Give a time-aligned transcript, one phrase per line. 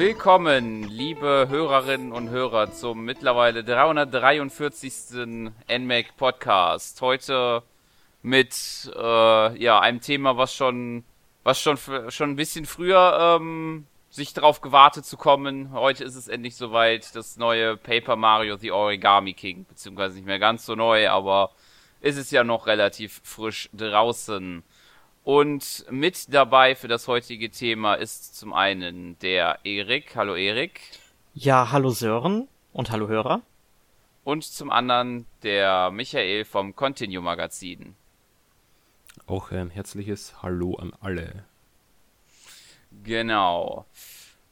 [0.00, 5.52] Willkommen, liebe Hörerinnen und Hörer, zum mittlerweile 343.
[5.68, 7.02] NMAC Podcast.
[7.02, 7.62] Heute
[8.22, 11.04] mit äh, ja einem Thema, was schon
[11.44, 15.70] was schon schon ein bisschen früher ähm, sich darauf gewartet zu kommen.
[15.72, 20.38] Heute ist es endlich soweit, das neue Paper Mario The Origami King, beziehungsweise nicht mehr
[20.38, 21.50] ganz so neu, aber
[22.00, 24.62] ist es ja noch relativ frisch draußen.
[25.22, 30.16] Und mit dabei für das heutige Thema ist zum einen der Erik.
[30.16, 30.80] Hallo Erik.
[31.34, 33.42] Ja, hallo Sören und hallo Hörer.
[34.24, 37.96] Und zum anderen der Michael vom Continue Magazin.
[39.26, 41.44] Auch ein herzliches Hallo an alle.
[43.04, 43.86] Genau.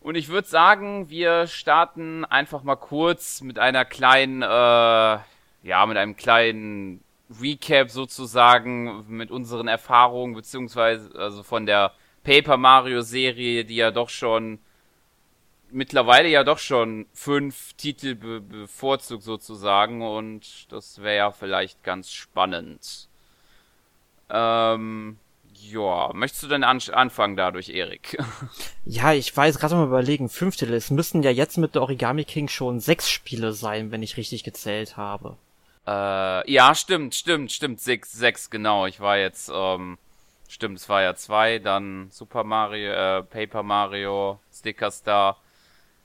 [0.01, 5.97] Und ich würde sagen, wir starten einfach mal kurz mit einer kleinen, äh, ja, mit
[5.97, 7.03] einem kleinen
[7.41, 11.93] Recap sozusagen mit unseren Erfahrungen, beziehungsweise also von der
[12.25, 14.59] Paper Mario Serie, die ja doch schon
[15.71, 22.11] mittlerweile ja doch schon fünf Titel be bevorzugt sozusagen und das wäre ja vielleicht ganz
[22.11, 23.09] spannend.
[24.31, 25.19] Ähm,
[25.55, 28.17] ja, möchtest du denn an anfangen dadurch, Erik?
[28.85, 30.73] Ja, ich weiß gerade mal überlegen, fünf Titel.
[30.73, 34.45] Es müssten ja jetzt mit der Origami King schon sechs Spiele sein, wenn ich richtig
[34.45, 35.37] gezählt habe.
[35.89, 38.85] Äh, ja, stimmt, stimmt, stimmt, sechs, sechs, genau.
[38.85, 39.97] Ich war jetzt, ähm,
[40.47, 45.39] stimmt, es war ja zwei, dann Super Mario, äh, Paper Mario, Sticker Star,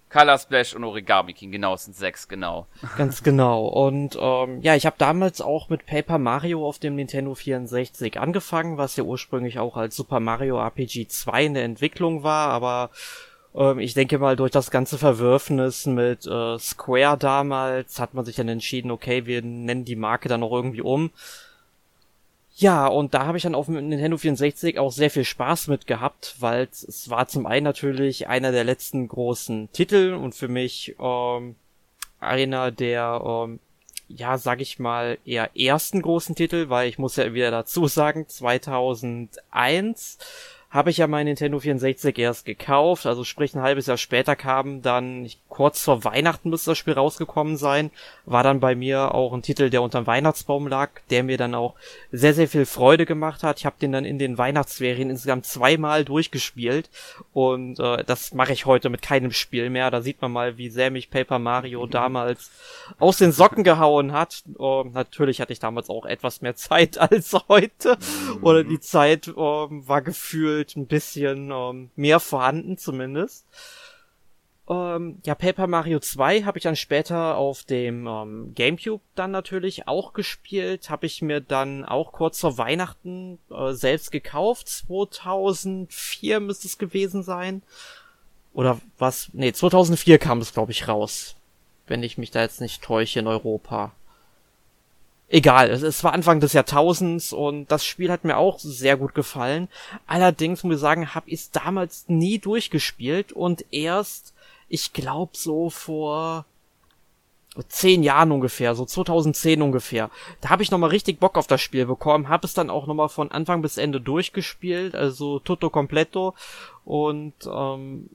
[0.09, 2.67] Color Splash und Origami King, genau, es sind sechs, genau.
[2.97, 3.65] Ganz genau.
[3.65, 8.77] Und ähm, ja, ich habe damals auch mit Paper Mario auf dem Nintendo 64 angefangen,
[8.77, 12.89] was ja ursprünglich auch als Super Mario RPG 2 in der Entwicklung war, aber
[13.55, 18.35] ähm, ich denke mal, durch das ganze Verwürfnis mit äh, Square damals hat man sich
[18.35, 21.11] dann entschieden, okay, wir nennen die Marke dann noch irgendwie um.
[22.55, 25.87] Ja, und da habe ich dann auf dem Nintendo 64 auch sehr viel Spaß mit
[25.87, 30.95] gehabt, weil es war zum einen natürlich einer der letzten großen Titel und für mich
[30.99, 31.55] ähm,
[32.19, 33.59] einer der, ähm,
[34.07, 38.27] ja, sag ich mal, eher ersten großen Titel, weil ich muss ja wieder dazu sagen,
[38.27, 40.19] 2001
[40.73, 44.81] habe ich ja mein Nintendo 64 erst gekauft, also sprich ein halbes Jahr später kam
[44.81, 47.91] dann, kurz vor Weihnachten müsste das Spiel rausgekommen sein,
[48.25, 51.75] war dann bei mir auch ein Titel, der unterm Weihnachtsbaum lag, der mir dann auch
[52.11, 53.59] sehr, sehr viel Freude gemacht hat.
[53.59, 56.89] Ich habe den dann in den Weihnachtsferien insgesamt zweimal durchgespielt
[57.33, 59.91] und äh, das mache ich heute mit keinem Spiel mehr.
[59.91, 62.49] Da sieht man mal, wie sehr mich Paper Mario damals
[62.97, 64.41] aus den Socken gehauen hat.
[64.57, 67.99] Uh, natürlich hatte ich damals auch etwas mehr Zeit als heute
[68.41, 73.45] oder die Zeit uh, war gefühlt gefühlt ein bisschen ähm, mehr vorhanden zumindest.
[74.69, 79.87] Ähm, ja, Paper Mario 2 habe ich dann später auf dem ähm, GameCube dann natürlich
[79.87, 80.89] auch gespielt.
[80.89, 84.69] Habe ich mir dann auch kurz vor Weihnachten äh, selbst gekauft.
[84.69, 87.61] 2004 müsste es gewesen sein.
[88.53, 89.29] Oder was?
[89.33, 91.35] Nee, 2004 kam es, glaube ich, raus.
[91.87, 93.91] Wenn ich mich da jetzt nicht täusche in Europa
[95.27, 99.67] egal, es, war Anfang des Jahrtausends und das Spiel hat mir auch sehr gut gefallen.
[100.07, 104.33] Allerdings muss ich sagen, habe ich es damals nie durchgespielt und erst,
[104.69, 106.45] ich glaube so vor
[107.67, 110.09] zehn Jahren ungefähr, so 2010 ungefähr.
[110.41, 113.09] Da habe ich nochmal richtig Bock auf das Spiel bekommen, habe es dann auch nochmal
[113.09, 116.33] von Anfang bis Ende durchgespielt, also tutto completo
[116.83, 118.09] und ähm,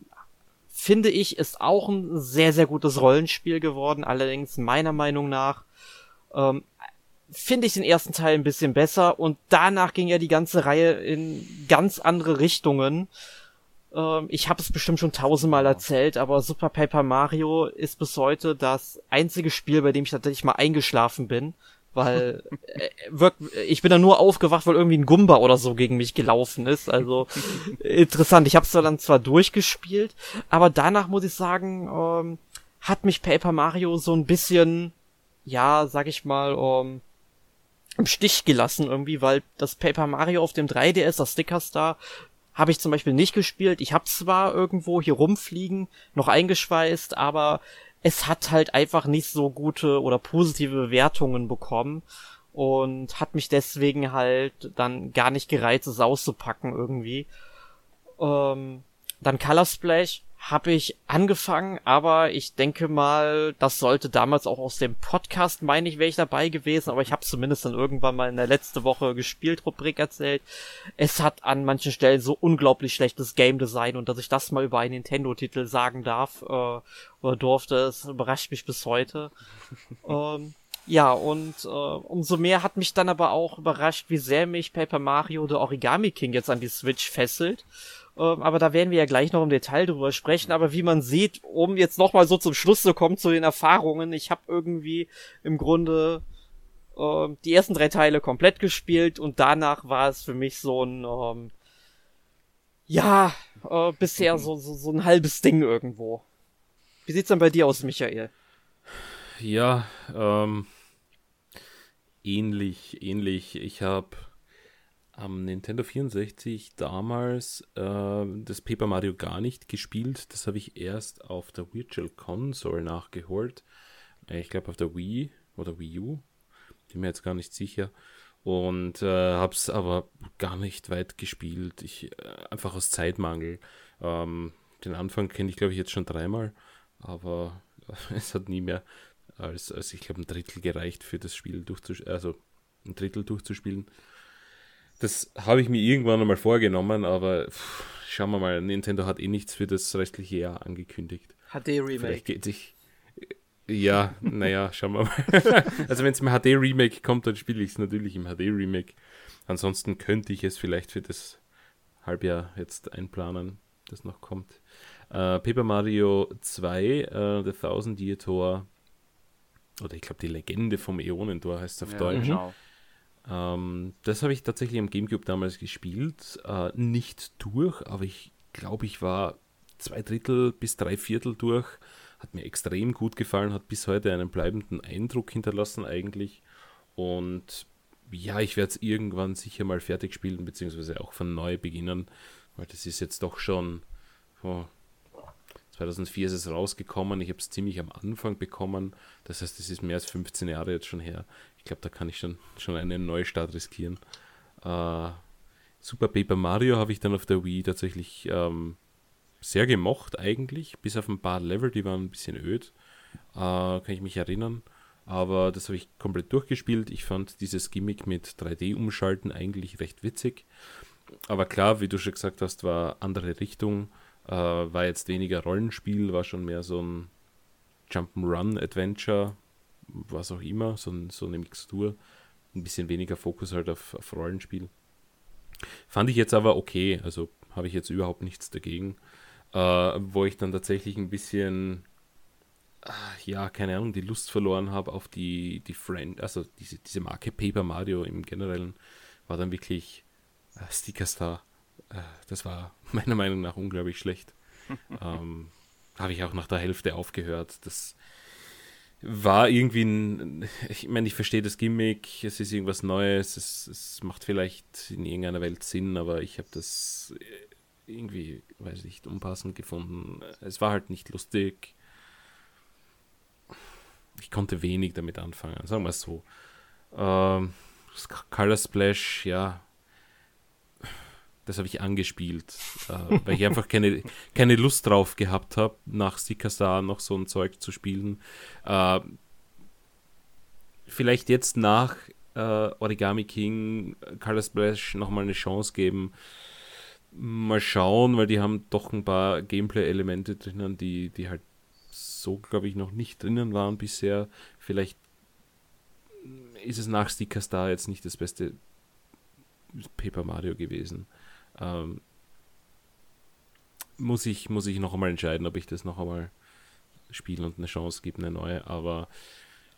[0.68, 5.62] finde ich, ist auch ein sehr, sehr gutes Rollenspiel geworden, allerdings meiner Meinung nach
[6.34, 6.64] ähm,
[7.30, 10.92] finde ich den ersten Teil ein bisschen besser und danach ging ja die ganze Reihe
[10.92, 13.08] in ganz andere Richtungen.
[13.94, 18.54] Ähm, ich habe es bestimmt schon tausendmal erzählt, aber Super Paper Mario ist bis heute
[18.56, 21.54] das einzige Spiel, bei dem ich tatsächlich mal eingeschlafen bin,
[21.92, 23.34] weil äh, wirk
[23.66, 26.88] ich bin da nur aufgewacht, weil irgendwie ein Gumba oder so gegen mich gelaufen ist.
[26.88, 27.26] Also
[27.80, 28.46] interessant.
[28.46, 30.14] Ich habe es dann zwar durchgespielt,
[30.48, 32.38] aber danach muss ich sagen, ähm,
[32.80, 34.92] hat mich Paper Mario so ein bisschen
[35.48, 37.00] ja, sag ich mal, um,
[37.98, 41.98] im Stich gelassen irgendwie, weil das Paper Mario auf dem 3DS, das Sticker Star,
[42.54, 43.80] habe ich zum Beispiel nicht gespielt.
[43.80, 47.60] Ich habe zwar irgendwo hier rumfliegen, noch eingeschweißt, aber
[48.02, 52.02] es hat halt einfach nicht so gute oder positive Bewertungen bekommen
[52.52, 57.26] und hat mich deswegen halt dann gar nicht gereizt, es auszupacken irgendwie.
[58.20, 58.82] Ähm,
[59.20, 64.78] dann Color Splash habe ich angefangen, aber ich denke mal, das sollte damals auch aus
[64.78, 68.28] dem Podcast, meine ich, wäre ich dabei gewesen, aber ich habe zumindest dann irgendwann mal
[68.28, 70.40] in der letzte Woche gespielt, Rubrik erzählt.
[70.96, 74.64] Es hat an manchen Stellen so unglaublich schlechtes Game Design und dass ich das mal
[74.64, 76.80] über einen Nintendo-Titel sagen darf äh,
[77.20, 79.32] oder durfte, es überrascht mich bis heute.
[80.08, 80.54] ähm,
[80.86, 84.98] ja, und äh, umso mehr hat mich dann aber auch überrascht, wie sehr mich Paper
[84.98, 87.66] Mario The Origami King jetzt an die Switch fesselt
[88.22, 90.52] aber da werden wir ja gleich noch im Detail drüber sprechen.
[90.52, 94.12] Aber wie man sieht, um jetzt nochmal so zum Schluss zu kommen zu den Erfahrungen,
[94.12, 95.08] ich habe irgendwie
[95.44, 96.22] im Grunde
[96.96, 101.04] äh, die ersten drei Teile komplett gespielt und danach war es für mich so ein
[101.04, 101.50] ähm,
[102.86, 103.34] ja,
[103.68, 106.22] äh, bisher so, so, so ein halbes Ding irgendwo.
[107.06, 108.30] Wie sieht's dann bei dir aus, Michael?
[109.40, 110.66] Ja, ähm,
[112.24, 113.56] ähnlich, ähnlich.
[113.56, 114.08] Ich habe
[115.18, 120.32] am Nintendo 64 damals äh, das Paper Mario gar nicht gespielt.
[120.32, 123.64] Das habe ich erst auf der Virtual Console nachgeholt.
[124.28, 126.22] Äh, ich glaube auf der Wii oder Wii U.
[126.92, 127.90] Bin mir jetzt gar nicht sicher.
[128.44, 131.82] Und äh, habe es aber gar nicht weit gespielt.
[131.82, 133.58] Ich, äh, einfach aus Zeitmangel.
[134.00, 134.52] Ähm,
[134.84, 136.54] den Anfang kenne ich, glaube ich, jetzt schon dreimal.
[137.00, 137.60] Aber
[138.14, 138.84] es hat nie mehr
[139.36, 142.12] als, als ich glaube, ein Drittel gereicht für das Spiel durchzuspielen.
[142.12, 142.36] Also
[142.86, 143.86] ein Drittel durchzuspielen.
[144.98, 149.28] Das habe ich mir irgendwann einmal vorgenommen, aber pff, schauen wir mal, Nintendo hat eh
[149.28, 151.34] nichts für das restliche Jahr angekündigt.
[151.52, 151.98] HD-Remake.
[152.00, 152.74] Vielleicht geht sich.
[153.68, 155.64] Ja, naja, schauen wir mal.
[155.88, 158.94] also wenn es im HD-Remake kommt, dann spiele ich es natürlich im HD-Remake.
[159.46, 161.38] Ansonsten könnte ich es vielleicht für das
[162.02, 163.58] Halbjahr jetzt einplanen,
[163.88, 164.60] das noch kommt.
[165.10, 168.66] Äh, Paper Mario 2, äh, The Thousand Year Tour,
[169.82, 172.26] oder ich glaube die Legende vom Äonentor heißt es auf Ja, Deutsch.
[172.26, 172.54] genau.
[173.28, 176.38] Ähm, das habe ich tatsächlich am GameCube damals gespielt.
[176.44, 179.38] Äh, nicht durch, aber ich glaube, ich war
[179.78, 181.66] zwei Drittel bis drei Viertel durch.
[182.18, 186.42] Hat mir extrem gut gefallen, hat bis heute einen bleibenden Eindruck hinterlassen eigentlich.
[186.96, 187.66] Und
[188.10, 192.06] ja, ich werde es irgendwann sicher mal fertig spielen, beziehungsweise auch von neu beginnen,
[192.56, 193.82] weil das ist jetzt doch schon
[194.42, 194.64] oh,
[195.78, 197.20] 2004 ist es rausgekommen.
[197.20, 198.94] Ich habe es ziemlich am Anfang bekommen.
[199.22, 201.24] Das heißt, es ist mehr als 15 Jahre jetzt schon her.
[201.68, 203.98] Ich glaube, da kann ich schon, schon einen Neustart riskieren.
[204.64, 205.10] Äh,
[205.80, 208.78] Super Paper Mario habe ich dann auf der Wii tatsächlich ähm,
[209.42, 212.72] sehr gemocht eigentlich, bis auf ein paar Level, die waren ein bisschen öd,
[213.34, 214.62] äh, kann ich mich erinnern.
[215.04, 216.88] Aber das habe ich komplett durchgespielt.
[216.88, 220.46] Ich fand dieses Gimmick mit 3D-Umschalten eigentlich recht witzig.
[221.28, 223.90] Aber klar, wie du schon gesagt hast, war andere Richtung.
[224.26, 227.10] Äh, war jetzt weniger Rollenspiel, war schon mehr so ein
[227.90, 229.36] Jump'n'Run-Adventure,
[229.88, 231.96] was auch immer, so, so eine Mixtur.
[232.54, 234.68] Ein bisschen weniger Fokus halt auf, auf Rollenspiel.
[235.88, 238.96] Fand ich jetzt aber okay, also habe ich jetzt überhaupt nichts dagegen.
[239.52, 241.84] Äh, wo ich dann tatsächlich ein bisschen,
[242.82, 242.92] ah,
[243.24, 247.32] ja, keine Ahnung, die Lust verloren habe auf die, die Friend, also diese, diese Marke
[247.32, 248.74] Paper Mario im Generellen,
[249.26, 250.04] war dann wirklich
[250.56, 251.42] äh, Sticker Star.
[251.88, 254.34] Äh, das war meiner Meinung nach unglaublich schlecht.
[255.00, 255.50] ähm,
[255.98, 257.64] habe ich auch nach der Hälfte aufgehört.
[257.66, 257.96] Das
[259.00, 264.02] war irgendwie ein, ich meine, ich verstehe das Gimmick, es ist irgendwas Neues, es, es
[264.02, 267.14] macht vielleicht in irgendeiner Welt Sinn, aber ich habe das
[267.86, 270.20] irgendwie, weiß nicht, unpassend gefunden.
[270.40, 271.74] Es war halt nicht lustig.
[274.20, 276.24] Ich konnte wenig damit anfangen, sagen wir es so.
[276.96, 277.54] Ähm,
[278.30, 279.64] Color Splash, ja,
[281.48, 284.02] das habe ich angespielt, äh, weil ich einfach keine,
[284.34, 288.20] keine Lust drauf gehabt habe, nach Sticker Star noch so ein Zeug zu spielen.
[288.64, 289.00] Äh,
[290.86, 291.96] vielleicht jetzt nach
[292.34, 296.12] äh, Origami King Color Splash nochmal eine Chance geben.
[297.12, 301.40] Mal schauen, weil die haben doch ein paar Gameplay-Elemente drinnen, die, die halt
[301.90, 304.28] so, glaube ich, noch nicht drinnen waren bisher.
[304.58, 304.98] Vielleicht
[306.62, 308.52] ist es nach Sticker Star jetzt nicht das beste
[309.96, 311.06] Paper Mario gewesen.
[311.60, 312.00] Ähm,
[313.96, 316.30] muss ich, muss ich noch einmal entscheiden, ob ich das noch einmal
[317.10, 318.66] spiele und eine Chance gebe, eine neue.
[318.66, 319.08] Aber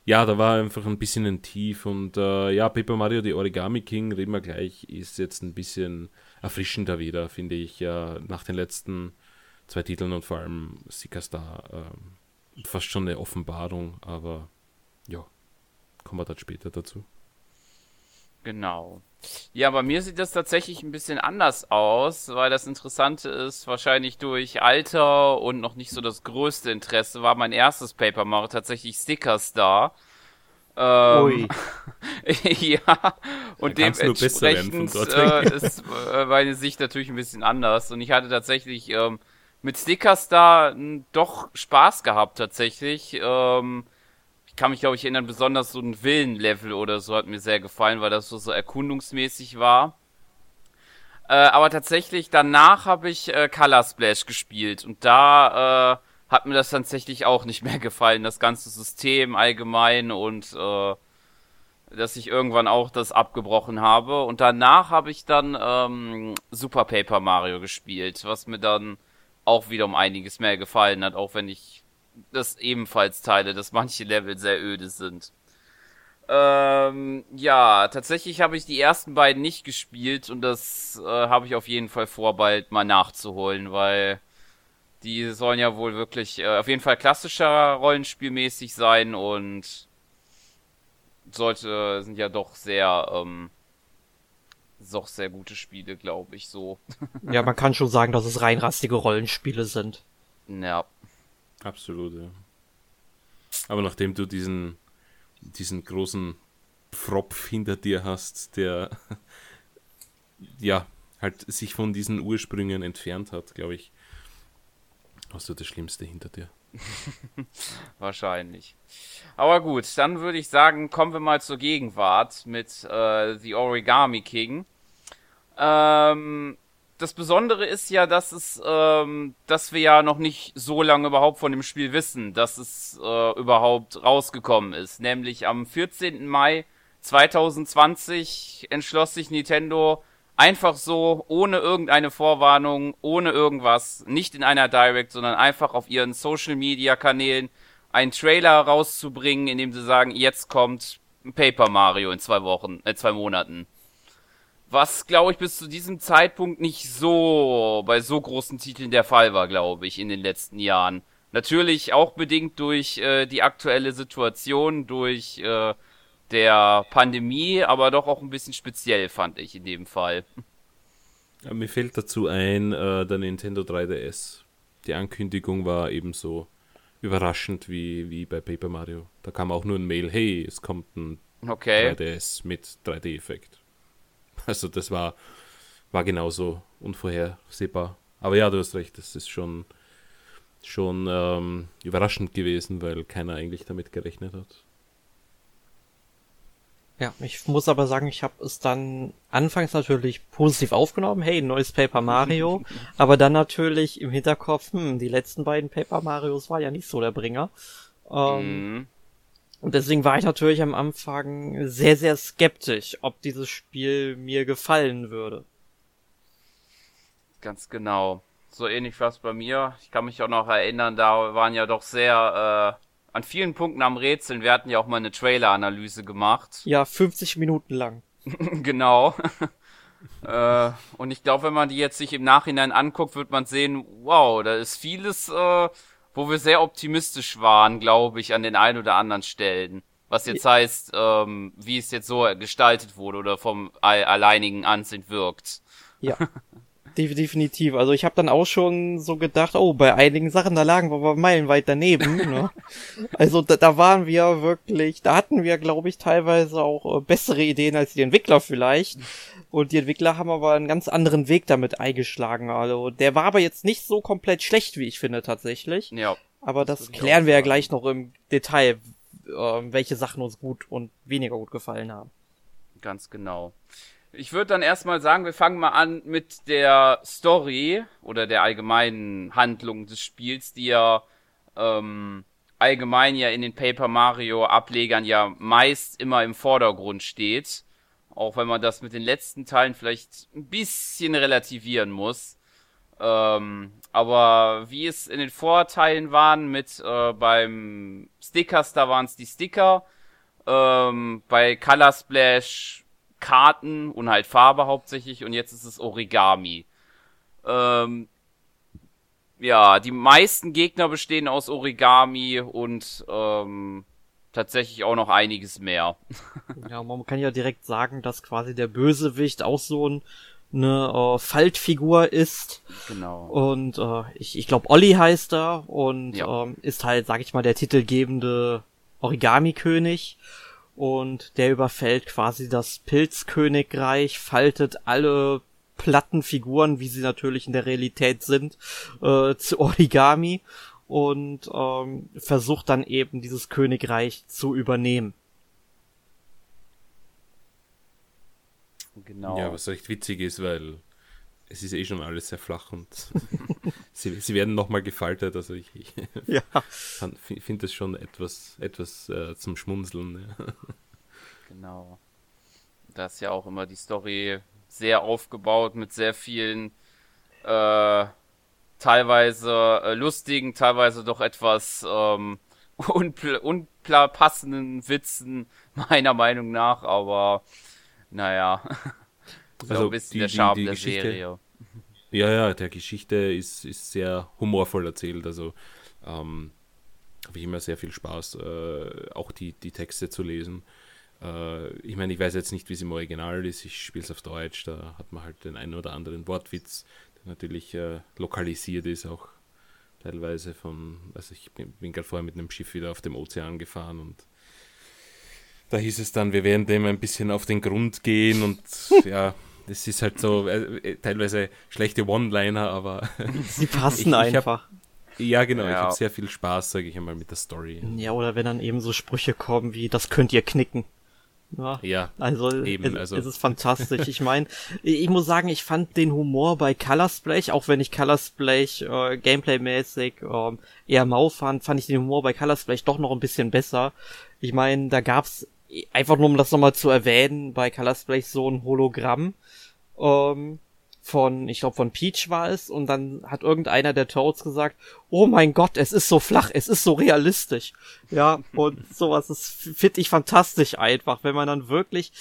[0.04, 3.82] ja, da war einfach ein bisschen ein Tief und äh, ja, Paper Mario, die Origami
[3.82, 6.10] King, reden wir gleich, ist jetzt ein bisschen
[6.42, 9.12] erfrischender wieder, finde ich, ja, nach den letzten
[9.66, 14.49] zwei Titeln und vor allem Sika Star äh, fast schon eine Offenbarung, aber
[15.08, 15.25] ja,
[16.04, 17.04] kommen wir dann später dazu.
[18.42, 19.00] Genau.
[19.52, 24.16] Ja, bei mir sieht das tatsächlich ein bisschen anders aus, weil das Interessante ist, wahrscheinlich
[24.16, 28.97] durch Alter und noch nicht so das größte Interesse war mein erstes Paper Mario tatsächlich
[28.97, 29.94] Sticker Star.
[30.76, 31.49] Ähm, Ui.
[32.61, 32.80] ja,
[33.59, 35.82] und Da dementsprechend äh, ist
[36.12, 37.90] äh, meine Sicht natürlich ein bisschen anders.
[37.90, 39.18] Und ich hatte tatsächlich ähm,
[39.61, 43.20] mit Sticker Star n, doch Spaß gehabt tatsächlich.
[43.23, 43.85] Ähm,
[44.50, 47.61] ich kann mich, glaube ich, erinnern, besonders so ein Villenlevel oder so hat mir sehr
[47.61, 49.97] gefallen, weil das so, so erkundungsmäßig war.
[51.28, 56.54] Äh, aber tatsächlich, danach habe ich äh, Color Splash gespielt und da äh, hat mir
[56.54, 60.95] das tatsächlich auch nicht mehr gefallen, das ganze System allgemein und äh,
[61.97, 64.25] dass ich irgendwann auch das abgebrochen habe.
[64.25, 68.99] Und danach habe ich dann ähm, Super Paper Mario gespielt, was mir dann
[69.45, 71.79] auch wieder um einiges mehr gefallen hat, auch wenn ich
[72.33, 75.33] das ebenfalls teile, dass manche Level sehr öde sind.
[76.29, 81.57] Ähm, ja, tatsächlich habe ich die ersten beiden nicht gespielt und das äh, habe ich
[81.57, 84.21] auf jeden Fall vor, bald mal nachzuholen, weil
[85.03, 89.89] die sollen ja wohl wirklich äh, auf jeden Fall klassischer Rollenspielmäßig sein und
[91.33, 93.50] sollte sind ja doch sehr ähm,
[94.93, 96.79] doch sehr gute Spiele, glaube ich, so.
[97.31, 100.05] ja, man kann schon sagen, dass es reinrastige Rollenspiele sind.
[100.47, 100.85] Ja.
[101.62, 102.31] Absolut, ja.
[103.69, 104.79] Aber nachdem du diesen,
[105.40, 106.37] diesen großen
[106.93, 108.90] Pfropf hinter dir hast, der
[110.59, 110.87] ja
[111.21, 113.93] halt sich von diesen Ursprüngen entfernt hat, glaube ich,
[115.33, 116.49] hast du das Schlimmste hinter dir.
[117.99, 118.75] Wahrscheinlich.
[119.37, 124.23] Aber gut, dann würde ich sagen, kommen wir mal zur Gegenwart mit äh, The Origami
[124.23, 124.67] King.
[125.59, 126.57] Ähm,
[127.00, 131.38] das Besondere ist ja, dass es, ähm, dass wir ja noch nicht so lange überhaupt
[131.38, 135.00] von dem Spiel wissen, dass es äh, überhaupt rausgekommen ist.
[135.00, 136.26] Nämlich am 14.
[136.26, 136.66] Mai
[137.00, 140.02] 2020 entschloss sich Nintendo
[140.37, 146.12] einfach so, ohne irgendeine Vorwarnung, ohne irgendwas, nicht in einer Direct, sondern einfach auf ihren
[146.12, 147.49] Social Media Kanälen
[147.92, 151.00] einen Trailer rauszubringen, in dem sie sagen, jetzt kommt
[151.35, 153.66] Paper Mario in zwei Wochen, äh, zwei Monaten.
[154.71, 159.35] Was, glaube ich, bis zu diesem Zeitpunkt nicht so bei so großen Titeln der Fall
[159.35, 161.03] war, glaube ich, in den letzten Jahren.
[161.33, 165.75] Natürlich auch bedingt durch äh, die aktuelle Situation, durch äh,
[166.31, 170.25] der Pandemie, aber doch auch ein bisschen speziell, fand ich in dem Fall.
[171.43, 174.43] Ja, mir fällt dazu ein, äh, der Nintendo 3DS.
[174.87, 176.49] Die Ankündigung war ebenso
[177.00, 179.07] überraschend wie, wie bei Paper Mario.
[179.23, 181.93] Da kam auch nur ein Mail, hey, es kommt ein okay.
[181.93, 183.60] 3DS mit 3D-Effekt.
[184.50, 185.14] Also das war,
[185.92, 187.97] war genauso unvorhersehbar.
[188.21, 189.64] Aber ja, du hast recht, das ist schon,
[190.62, 194.64] schon ähm, überraschend gewesen, weil keiner eigentlich damit gerechnet hat.
[196.99, 201.73] Ja, ich muss aber sagen, ich habe es dann anfangs natürlich positiv aufgenommen, hey, neues
[201.73, 202.62] Paper Mario,
[202.99, 207.00] aber dann natürlich im Hinterkopf, hm, die letzten beiden Paper Marios war ja nicht so
[207.00, 207.49] der Bringer.
[208.11, 208.87] Ähm, mm.
[209.61, 215.11] Und deswegen war ich natürlich am Anfang sehr, sehr skeptisch, ob dieses Spiel mir gefallen
[215.11, 215.45] würde.
[217.40, 218.23] Ganz genau.
[218.50, 219.76] So ähnlich war es bei mir.
[219.83, 223.83] Ich kann mich auch noch erinnern, da waren ja doch sehr äh, an vielen Punkten
[223.83, 224.43] am Rätseln.
[224.43, 226.62] Wir hatten ja auch mal eine Trailer-Analyse gemacht.
[226.64, 228.02] Ja, 50 Minuten lang.
[228.62, 229.14] genau.
[230.26, 233.85] äh, und ich glaube, wenn man die jetzt sich im Nachhinein anguckt, wird man sehen,
[234.02, 235.69] wow, da ist vieles, äh,
[236.14, 239.83] wo wir sehr optimistisch waren, glaube ich, an den ein oder anderen Stellen.
[240.09, 245.62] Was jetzt heißt, ähm, wie es jetzt so gestaltet wurde oder vom alleinigen Ansehen wirkt.
[246.00, 246.17] Ja.
[246.97, 247.75] definitiv.
[247.75, 250.97] Also ich habe dann auch schon so gedacht, oh, bei einigen Sachen, da lagen wir
[250.97, 252.16] aber meilenweit daneben.
[252.16, 252.50] ne?
[253.18, 257.42] Also da, da waren wir wirklich, da hatten wir, glaube ich, teilweise auch äh, bessere
[257.42, 258.99] Ideen als die Entwickler vielleicht.
[259.50, 262.50] Und die Entwickler haben aber einen ganz anderen Weg damit eingeschlagen.
[262.50, 265.90] Also der war aber jetzt nicht so komplett schlecht, wie ich finde tatsächlich.
[265.90, 266.16] Ja.
[266.40, 268.78] Aber das, das klären wir ja gleich noch im Detail,
[269.26, 272.11] äh, welche Sachen uns gut und weniger gut gefallen haben.
[272.80, 273.52] Ganz genau.
[274.12, 279.35] Ich würde dann erstmal sagen, wir fangen mal an mit der Story oder der allgemeinen
[279.37, 281.05] Handlung des Spiels, die ja
[281.57, 282.25] ähm,
[282.59, 287.64] allgemein ja in den Paper Mario Ablegern ja meist immer im Vordergrund steht.
[288.12, 292.37] Auch wenn man das mit den letzten Teilen vielleicht ein bisschen relativieren muss.
[292.99, 299.14] Ähm, aber wie es in den Vorteilen waren mit äh, beim Stickers, da waren es
[299.14, 299.87] die Sticker.
[300.47, 302.79] Ähm, bei Color Splash
[303.21, 306.65] Karten und halt Farbe hauptsächlich und jetzt ist es Origami.
[307.47, 308.09] Ähm,
[309.39, 313.85] ja, die meisten Gegner bestehen aus Origami und ähm,
[314.33, 315.97] tatsächlich auch noch einiges mehr.
[316.71, 320.03] ja, man kann ja direkt sagen, dass quasi der Bösewicht auch so ein,
[320.53, 322.62] eine äh, Faltfigur ist.
[322.89, 323.27] Genau.
[323.27, 326.43] Und äh, ich, ich glaube, Olli heißt er und ja.
[326.43, 328.62] ähm, ist halt, sag ich mal, der titelgebende
[329.00, 330.19] Origami-König
[330.80, 335.42] und der überfällt quasi das Pilzkönigreich, faltet alle
[335.76, 338.56] platten Figuren, wie sie natürlich in der Realität sind,
[339.02, 340.40] äh, zu Origami
[340.88, 345.12] und ähm, versucht dann eben dieses Königreich zu übernehmen.
[349.04, 349.37] Genau.
[349.37, 350.78] Ja, was recht witzig ist, weil
[351.50, 352.88] es ist eh schon alles sehr flach und
[354.00, 355.37] sie, sie werden nochmal gefaltet.
[355.37, 355.95] Also ich, ich
[356.26, 356.42] ja.
[357.19, 360.35] finde das schon etwas, etwas äh, zum Schmunzeln.
[360.38, 360.47] Ja.
[361.49, 361.99] Genau.
[362.95, 366.73] Da ist ja auch immer die Story sehr aufgebaut mit sehr vielen
[367.45, 368.07] äh,
[368.78, 372.38] teilweise äh, lustigen, teilweise doch etwas ähm,
[373.42, 377.42] unpassenden Witzen, meiner Meinung nach, aber
[378.11, 378.62] naja.
[379.69, 381.38] also ein bisschen die, der Charme die, die der Serie.
[382.11, 385.55] Ja, ja, der Geschichte ist, ist sehr humorvoll erzählt, also
[386.05, 386.50] ähm,
[387.26, 390.62] habe ich immer sehr viel Spaß, äh, auch die, die Texte zu lesen.
[391.23, 394.11] Äh, ich meine, ich weiß jetzt nicht, wie es im Original ist, ich spiele es
[394.11, 396.85] auf Deutsch, da hat man halt den einen oder anderen Wortwitz,
[397.17, 399.29] der natürlich äh, lokalisiert ist, auch
[400.02, 403.59] teilweise von, also ich bin, bin gerade vorher mit einem Schiff wieder auf dem Ozean
[403.59, 404.26] gefahren und
[405.69, 408.61] da hieß es dann, wir werden dem ein bisschen auf den Grund gehen und
[409.05, 409.35] ja,
[409.71, 413.09] das ist halt so äh, äh teilweise schlechte One-Liner, aber
[413.49, 414.65] sie passen ich, einfach.
[414.65, 414.71] hab,
[415.19, 415.71] ja, genau, ja.
[415.71, 417.81] ich habe sehr viel Spaß, sage ich einmal, mit der Story.
[417.97, 420.85] Ja, oder wenn dann eben so Sprüche kommen wie, das könnt ihr knicken.
[421.57, 424.09] Ja, ja also, eben, es, also es ist fantastisch.
[424.09, 424.47] Ich meine,
[424.83, 428.83] ich muss sagen, ich fand den Humor bei Color Splash, auch wenn ich Color Splash
[428.83, 433.12] äh, Gameplay-mäßig äh, eher mau fand, fand ich den Humor bei Color Splash doch noch
[433.12, 433.93] ein bisschen besser.
[434.41, 435.47] Ich meine, da gab's
[435.93, 439.35] einfach nur um das nochmal zu erwähnen, bei Color Splash so ein Hologramm
[440.00, 440.59] ähm,
[441.02, 444.76] von, ich glaube von Peach war es, und dann hat irgendeiner der Toads gesagt,
[445.09, 447.73] oh mein Gott, es ist so flach, es ist so realistisch.
[448.11, 452.12] Ja, und sowas ist, finde ich fantastisch einfach, wenn man dann wirklich,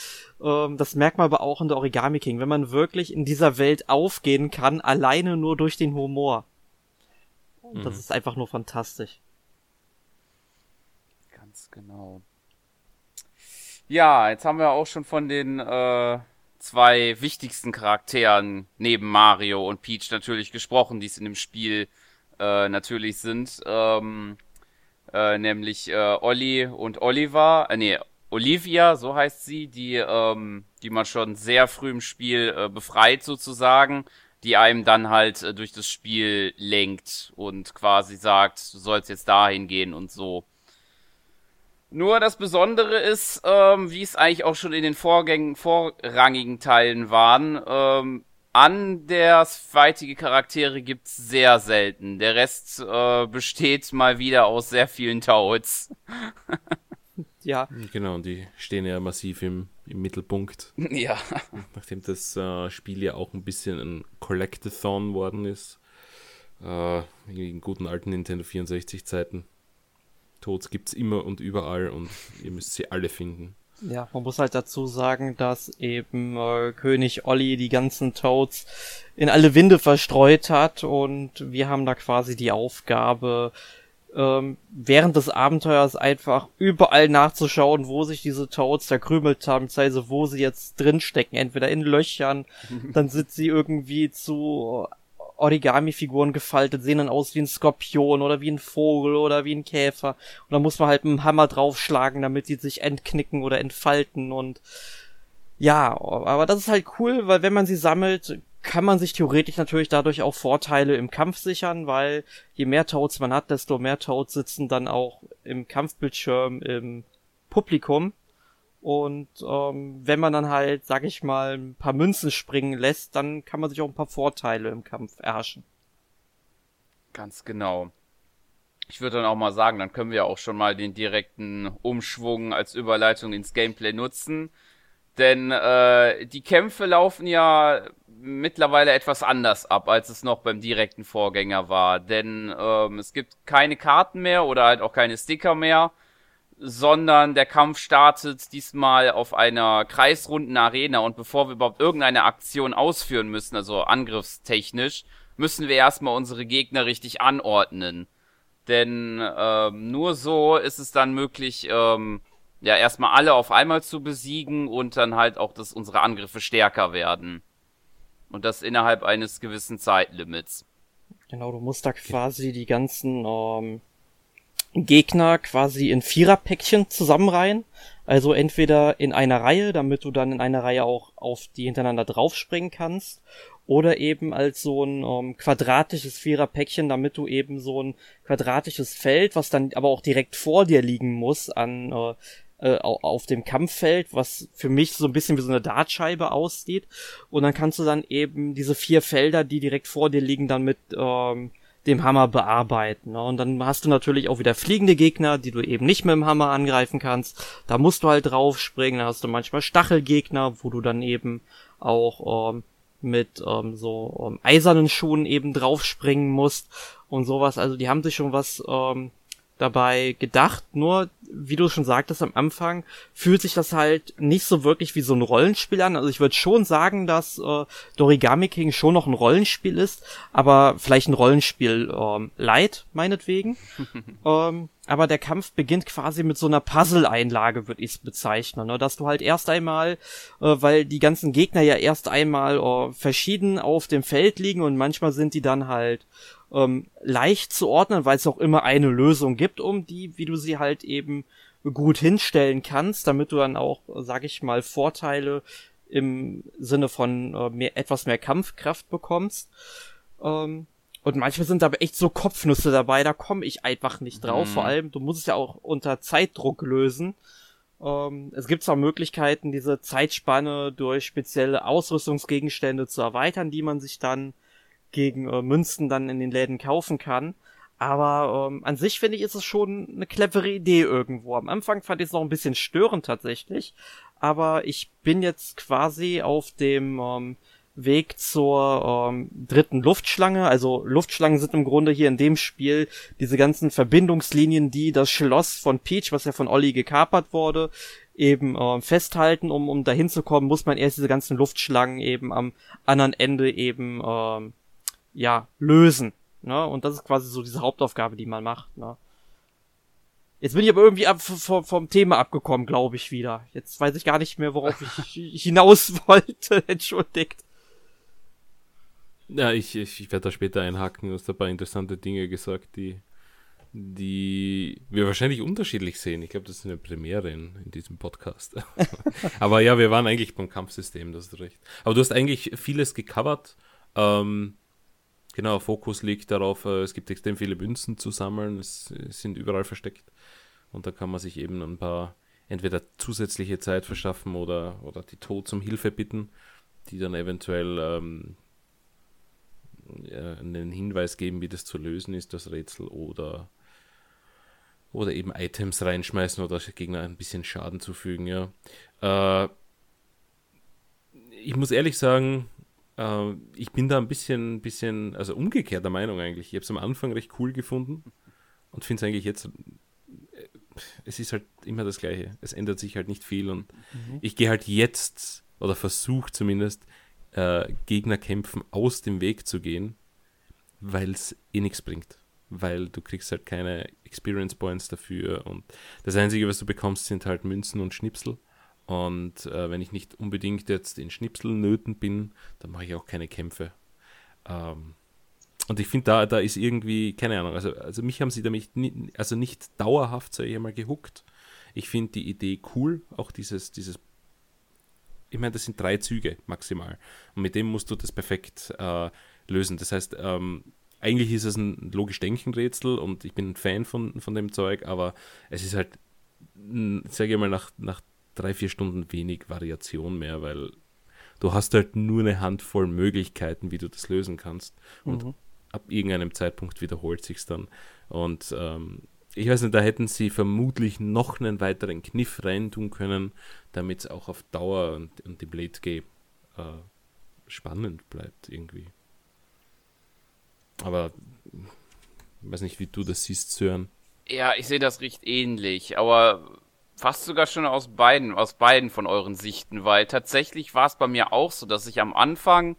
[0.41, 3.57] ähm, das merkt man aber auch in der Origami King, wenn man wirklich in dieser
[3.57, 6.45] Welt aufgehen kann, alleine nur durch den Humor.
[7.62, 7.83] Und mhm.
[7.83, 9.19] das ist einfach nur fantastisch.
[11.36, 12.21] Ganz genau.
[13.88, 16.19] Ja, jetzt haben wir auch schon von den äh,
[16.59, 21.87] zwei wichtigsten Charakteren neben Mario und Peach natürlich gesprochen, die es in dem Spiel
[22.39, 23.59] äh, natürlich sind.
[23.65, 24.37] Ähm,
[25.13, 27.97] äh, nämlich äh, Olli und Oliver, äh, nee,
[28.29, 33.24] Olivia, so heißt sie, die, ähm, die man schon sehr früh im Spiel äh, befreit
[33.24, 34.05] sozusagen,
[34.43, 39.27] die einem dann halt äh, durch das Spiel lenkt und quasi sagt, du sollst jetzt
[39.27, 40.45] dahin gehen und so.
[41.91, 47.09] Nur das Besondere ist, ähm, wie es eigentlich auch schon in den Vorgängen, vorrangigen Teilen
[47.09, 52.19] waren, ähm, an der zweitige Charaktere gibt's sehr selten.
[52.19, 55.93] Der Rest äh, besteht mal wieder aus sehr vielen Toads.
[57.43, 57.67] ja.
[57.91, 60.73] Genau, und die stehen ja massiv im, im Mittelpunkt.
[60.91, 61.17] Ja.
[61.75, 65.79] Nachdem das äh, Spiel ja auch ein bisschen ein Collectathon worden ist.
[66.63, 69.45] Äh, in guten alten Nintendo 64 Zeiten
[70.41, 72.09] Toads gibt es immer und überall und
[72.43, 73.55] ihr müsst sie alle finden.
[73.81, 78.65] Ja, man muss halt dazu sagen, dass eben äh, König Olli die ganzen Toads
[79.15, 83.51] in alle Winde verstreut hat und wir haben da quasi die Aufgabe,
[84.15, 90.25] ähm, während des Abenteuers einfach überall nachzuschauen, wo sich diese Toads verkrümelt haben, beziehungsweise wo
[90.25, 92.45] sie jetzt drinstecken, entweder in Löchern,
[92.93, 94.87] dann sind sie irgendwie zu
[95.39, 99.63] Origami-Figuren gefaltet, sehen dann aus wie ein Skorpion oder wie ein Vogel oder wie ein
[99.63, 100.15] Käfer.
[100.47, 104.31] Und da muss man halt mit dem Hammer draufschlagen, damit die sich entknicken oder entfalten
[104.31, 104.61] und
[105.61, 109.57] ja, aber das ist halt cool, weil wenn man sie sammelt, kann man sich theoretisch
[109.57, 112.23] natürlich dadurch auch Vorteile im Kampf sichern, weil
[112.53, 117.03] je mehr Toads man hat, desto mehr Toads sitzen dann auch im Kampfbildschirm im
[117.49, 118.13] Publikum.
[118.81, 123.44] Und ähm, wenn man dann halt, sag ich mal, ein paar Münzen springen lässt, dann
[123.44, 125.63] kann man sich auch ein paar Vorteile im Kampf erhaschen.
[127.11, 127.92] Ganz genau.
[128.87, 132.53] Ich würde dann auch mal sagen, dann können wir auch schon mal den direkten Umschwung
[132.53, 134.50] als Überleitung ins Gameplay nutzen.
[135.18, 141.03] Denn äh, die Kämpfe laufen ja mittlerweile etwas anders ab, als es noch beim direkten
[141.03, 142.00] Vorgänger war.
[142.00, 145.92] Denn ähm, es gibt keine Karten mehr oder halt auch keine Sticker mehr
[146.59, 152.74] sondern der Kampf startet diesmal auf einer kreisrunden Arena und bevor wir überhaupt irgendeine Aktion
[152.74, 155.05] ausführen müssen, also angriffstechnisch,
[155.37, 158.07] müssen wir erstmal unsere Gegner richtig anordnen.
[158.67, 162.22] Denn ähm, nur so ist es dann möglich, ähm,
[162.61, 166.91] ja, erstmal alle auf einmal zu besiegen und dann halt auch, dass unsere Angriffe stärker
[166.91, 167.41] werden.
[168.29, 170.65] Und das innerhalb eines gewissen Zeitlimits.
[171.29, 173.81] Genau, du musst da quasi die ganzen ähm,
[174.74, 177.66] Gegner quasi in Viererpäckchen zusammenreihen.
[178.05, 182.05] Also entweder in einer Reihe, damit du dann in einer Reihe auch auf die hintereinander
[182.05, 183.22] draufspringen kannst,
[183.70, 187.94] oder eben als so ein ähm, quadratisches Viererpäckchen, damit du eben so ein
[188.25, 192.16] quadratisches Feld, was dann aber auch direkt vor dir liegen muss, an äh,
[192.62, 196.88] äh, auf dem Kampffeld, was für mich so ein bisschen wie so eine Dartscheibe aussieht.
[197.29, 200.64] Und dann kannst du dann eben diese vier Felder, die direkt vor dir liegen, dann
[200.64, 201.51] mit ähm,
[201.87, 203.13] dem Hammer bearbeiten.
[203.13, 203.24] Ne?
[203.24, 206.25] Und dann hast du natürlich auch wieder fliegende Gegner, die du eben nicht mit dem
[206.25, 207.44] Hammer angreifen kannst.
[207.68, 209.00] Da musst du halt drauf springen.
[209.00, 211.42] Da hast du manchmal Stachelgegner, wo du dann eben
[211.79, 212.63] auch ähm,
[213.01, 216.68] mit ähm, so ähm, eisernen Schuhen eben draufspringen musst
[217.09, 217.57] und sowas.
[217.57, 219.11] Also die haben sich schon was ähm,
[219.57, 220.63] dabei gedacht.
[220.74, 225.01] Nur, wie du schon sagtest am Anfang, fühlt sich das halt nicht so wirklich wie
[225.01, 225.96] so ein Rollenspiel an.
[225.96, 227.65] Also ich würde schon sagen, dass äh,
[227.96, 233.57] Dorigami King schon noch ein Rollenspiel ist, aber vielleicht ein Rollenspiel ähm, light, meinetwegen.
[234.25, 238.65] ähm, aber der Kampf beginnt quasi mit so einer Puzzle-Einlage, würde ich es bezeichnen.
[238.65, 238.79] Ne?
[238.79, 240.00] Dass du halt erst einmal,
[240.42, 244.77] äh, weil die ganzen Gegner ja erst einmal äh, verschieden auf dem Feld liegen und
[244.77, 246.07] manchmal sind die dann halt
[246.51, 250.35] ähm, leicht zu ordnen, weil es auch immer eine Lösung gibt, um die, wie du
[250.35, 251.19] sie halt eben
[251.63, 255.43] gut hinstellen kannst, damit du dann auch, sag ich mal, Vorteile
[255.89, 259.50] im Sinne von äh, mehr, etwas mehr Kampfkraft bekommst.
[260.22, 260.67] Ähm,
[261.01, 264.48] und manchmal sind aber echt so Kopfnüsse dabei, da komme ich einfach nicht drauf.
[264.50, 264.53] Mhm.
[264.53, 267.15] Vor allem, du musst es ja auch unter Zeitdruck lösen.
[267.81, 274.00] Ähm, es gibt zwar Möglichkeiten, diese Zeitspanne durch spezielle Ausrüstungsgegenstände zu erweitern, die man sich
[274.00, 274.33] dann
[274.91, 277.35] gegen äh, Münzen dann in den Läden kaufen kann.
[277.79, 281.35] Aber ähm, an sich finde ich, ist es schon eine clevere Idee irgendwo.
[281.35, 283.74] Am Anfang fand ich es noch ein bisschen störend tatsächlich.
[284.20, 287.37] Aber ich bin jetzt quasi auf dem ähm,
[287.75, 290.46] Weg zur ähm, dritten Luftschlange.
[290.46, 292.89] Also Luftschlangen sind im Grunde hier in dem Spiel
[293.22, 297.70] diese ganzen Verbindungslinien, die das Schloss von Peach, was ja von Olli gekapert wurde,
[298.13, 299.51] eben äh, festhalten.
[299.51, 302.51] Um, um dahin zu kommen, muss man erst diese ganzen Luftschlangen eben am
[302.85, 304.51] anderen Ende eben ähm,
[305.13, 306.11] ja, lösen.
[306.41, 306.65] Ne?
[306.65, 308.75] Und das ist quasi so diese Hauptaufgabe, die man macht.
[308.77, 308.97] Ne?
[310.39, 313.45] Jetzt bin ich aber irgendwie ab, vom, vom Thema abgekommen, glaube ich, wieder.
[313.53, 316.63] Jetzt weiß ich gar nicht mehr, worauf ich hinaus wollte.
[316.67, 317.43] Entschuldigt.
[319.27, 321.09] Ja, ich, ich, ich werde da später einhaken.
[321.09, 323.01] Du hast ein paar interessante Dinge gesagt, die,
[323.73, 326.21] die wir wahrscheinlich unterschiedlich sehen.
[326.21, 328.55] Ich glaube, das ist eine Premiere in, in diesem Podcast.
[329.41, 331.59] aber ja, wir waren eigentlich beim Kampfsystem, das ist recht.
[331.83, 333.57] Aber du hast eigentlich vieles gecovert.
[333.95, 334.55] Ähm,
[335.39, 339.37] Genau, Fokus liegt darauf, äh, es gibt extrem viele Münzen zu sammeln, es, es sind
[339.37, 340.11] überall versteckt.
[340.73, 342.17] Und da kann man sich eben ein paar
[342.49, 346.29] entweder zusätzliche Zeit verschaffen oder, oder die Tod zum Hilfe bitten,
[346.89, 348.35] die dann eventuell ähm,
[350.11, 353.49] einen Hinweis geben, wie das zu lösen ist, das Rätsel, oder,
[354.91, 358.51] oder eben Items reinschmeißen oder Gegner ein bisschen Schaden zufügen, ja.
[359.01, 359.47] Äh,
[361.41, 362.49] ich muss ehrlich sagen,
[363.00, 366.48] äh, ich bin da ein bisschen, bisschen, also umgekehrter Meinung eigentlich.
[366.48, 368.03] Ich habe es am Anfang recht cool gefunden
[368.72, 370.50] und finde es eigentlich jetzt, äh,
[371.05, 372.31] es ist halt immer das Gleiche.
[372.42, 374.20] Es ändert sich halt nicht viel und mhm.
[374.22, 376.85] ich gehe halt jetzt oder versuche zumindest
[377.31, 379.96] äh, Gegnerkämpfen aus dem Weg zu gehen,
[380.79, 382.20] weil es eh nichts bringt.
[382.50, 385.64] Weil du kriegst halt keine Experience Points dafür und
[386.03, 388.40] das Einzige, was du bekommst, sind halt Münzen und Schnipsel.
[388.89, 393.27] Und äh, wenn ich nicht unbedingt jetzt in Schnipselnöten bin, dann mache ich auch keine
[393.27, 393.71] Kämpfe.
[394.45, 394.95] Ähm,
[395.67, 398.75] und ich finde, da, da ist irgendwie, keine Ahnung, also, also mich haben sie damit
[398.75, 401.23] nie, also nicht dauerhaft, sage ich einmal, gehuckt.
[401.75, 403.99] Ich finde die Idee cool, auch dieses, dieses,
[405.29, 406.97] ich meine, das sind drei Züge maximal.
[407.35, 409.11] Und mit dem musst du das perfekt äh,
[409.47, 409.77] lösen.
[409.77, 410.63] Das heißt, ähm,
[410.99, 414.51] eigentlich ist es ein logisch denken Rätsel und ich bin ein Fan von, von dem
[414.51, 415.13] Zeug, aber
[415.51, 415.99] es ist halt,
[417.07, 418.01] sage ich mal, nach, nach
[418.39, 420.71] drei, vier Stunden wenig Variation mehr, weil
[421.39, 424.75] du hast halt nur eine Handvoll Möglichkeiten, wie du das lösen kannst.
[425.03, 425.33] Und mhm.
[425.71, 427.67] ab irgendeinem Zeitpunkt wiederholt sich dann.
[428.07, 429.03] Und ähm,
[429.35, 433.31] ich weiß nicht, da hätten sie vermutlich noch einen weiteren Kniff reintun können,
[433.71, 436.03] damit es auch auf Dauer und, und im Late Game
[436.57, 436.63] äh,
[437.47, 438.87] spannend bleibt irgendwie.
[440.83, 441.11] Aber
[442.41, 443.89] ich weiß nicht, wie du das siehst, Sören.
[444.27, 446.59] Ja, ich sehe das recht ähnlich, aber
[447.00, 451.07] fast sogar schon aus beiden, aus beiden von euren Sichten, weil tatsächlich war es bei
[451.07, 452.75] mir auch so, dass ich am Anfang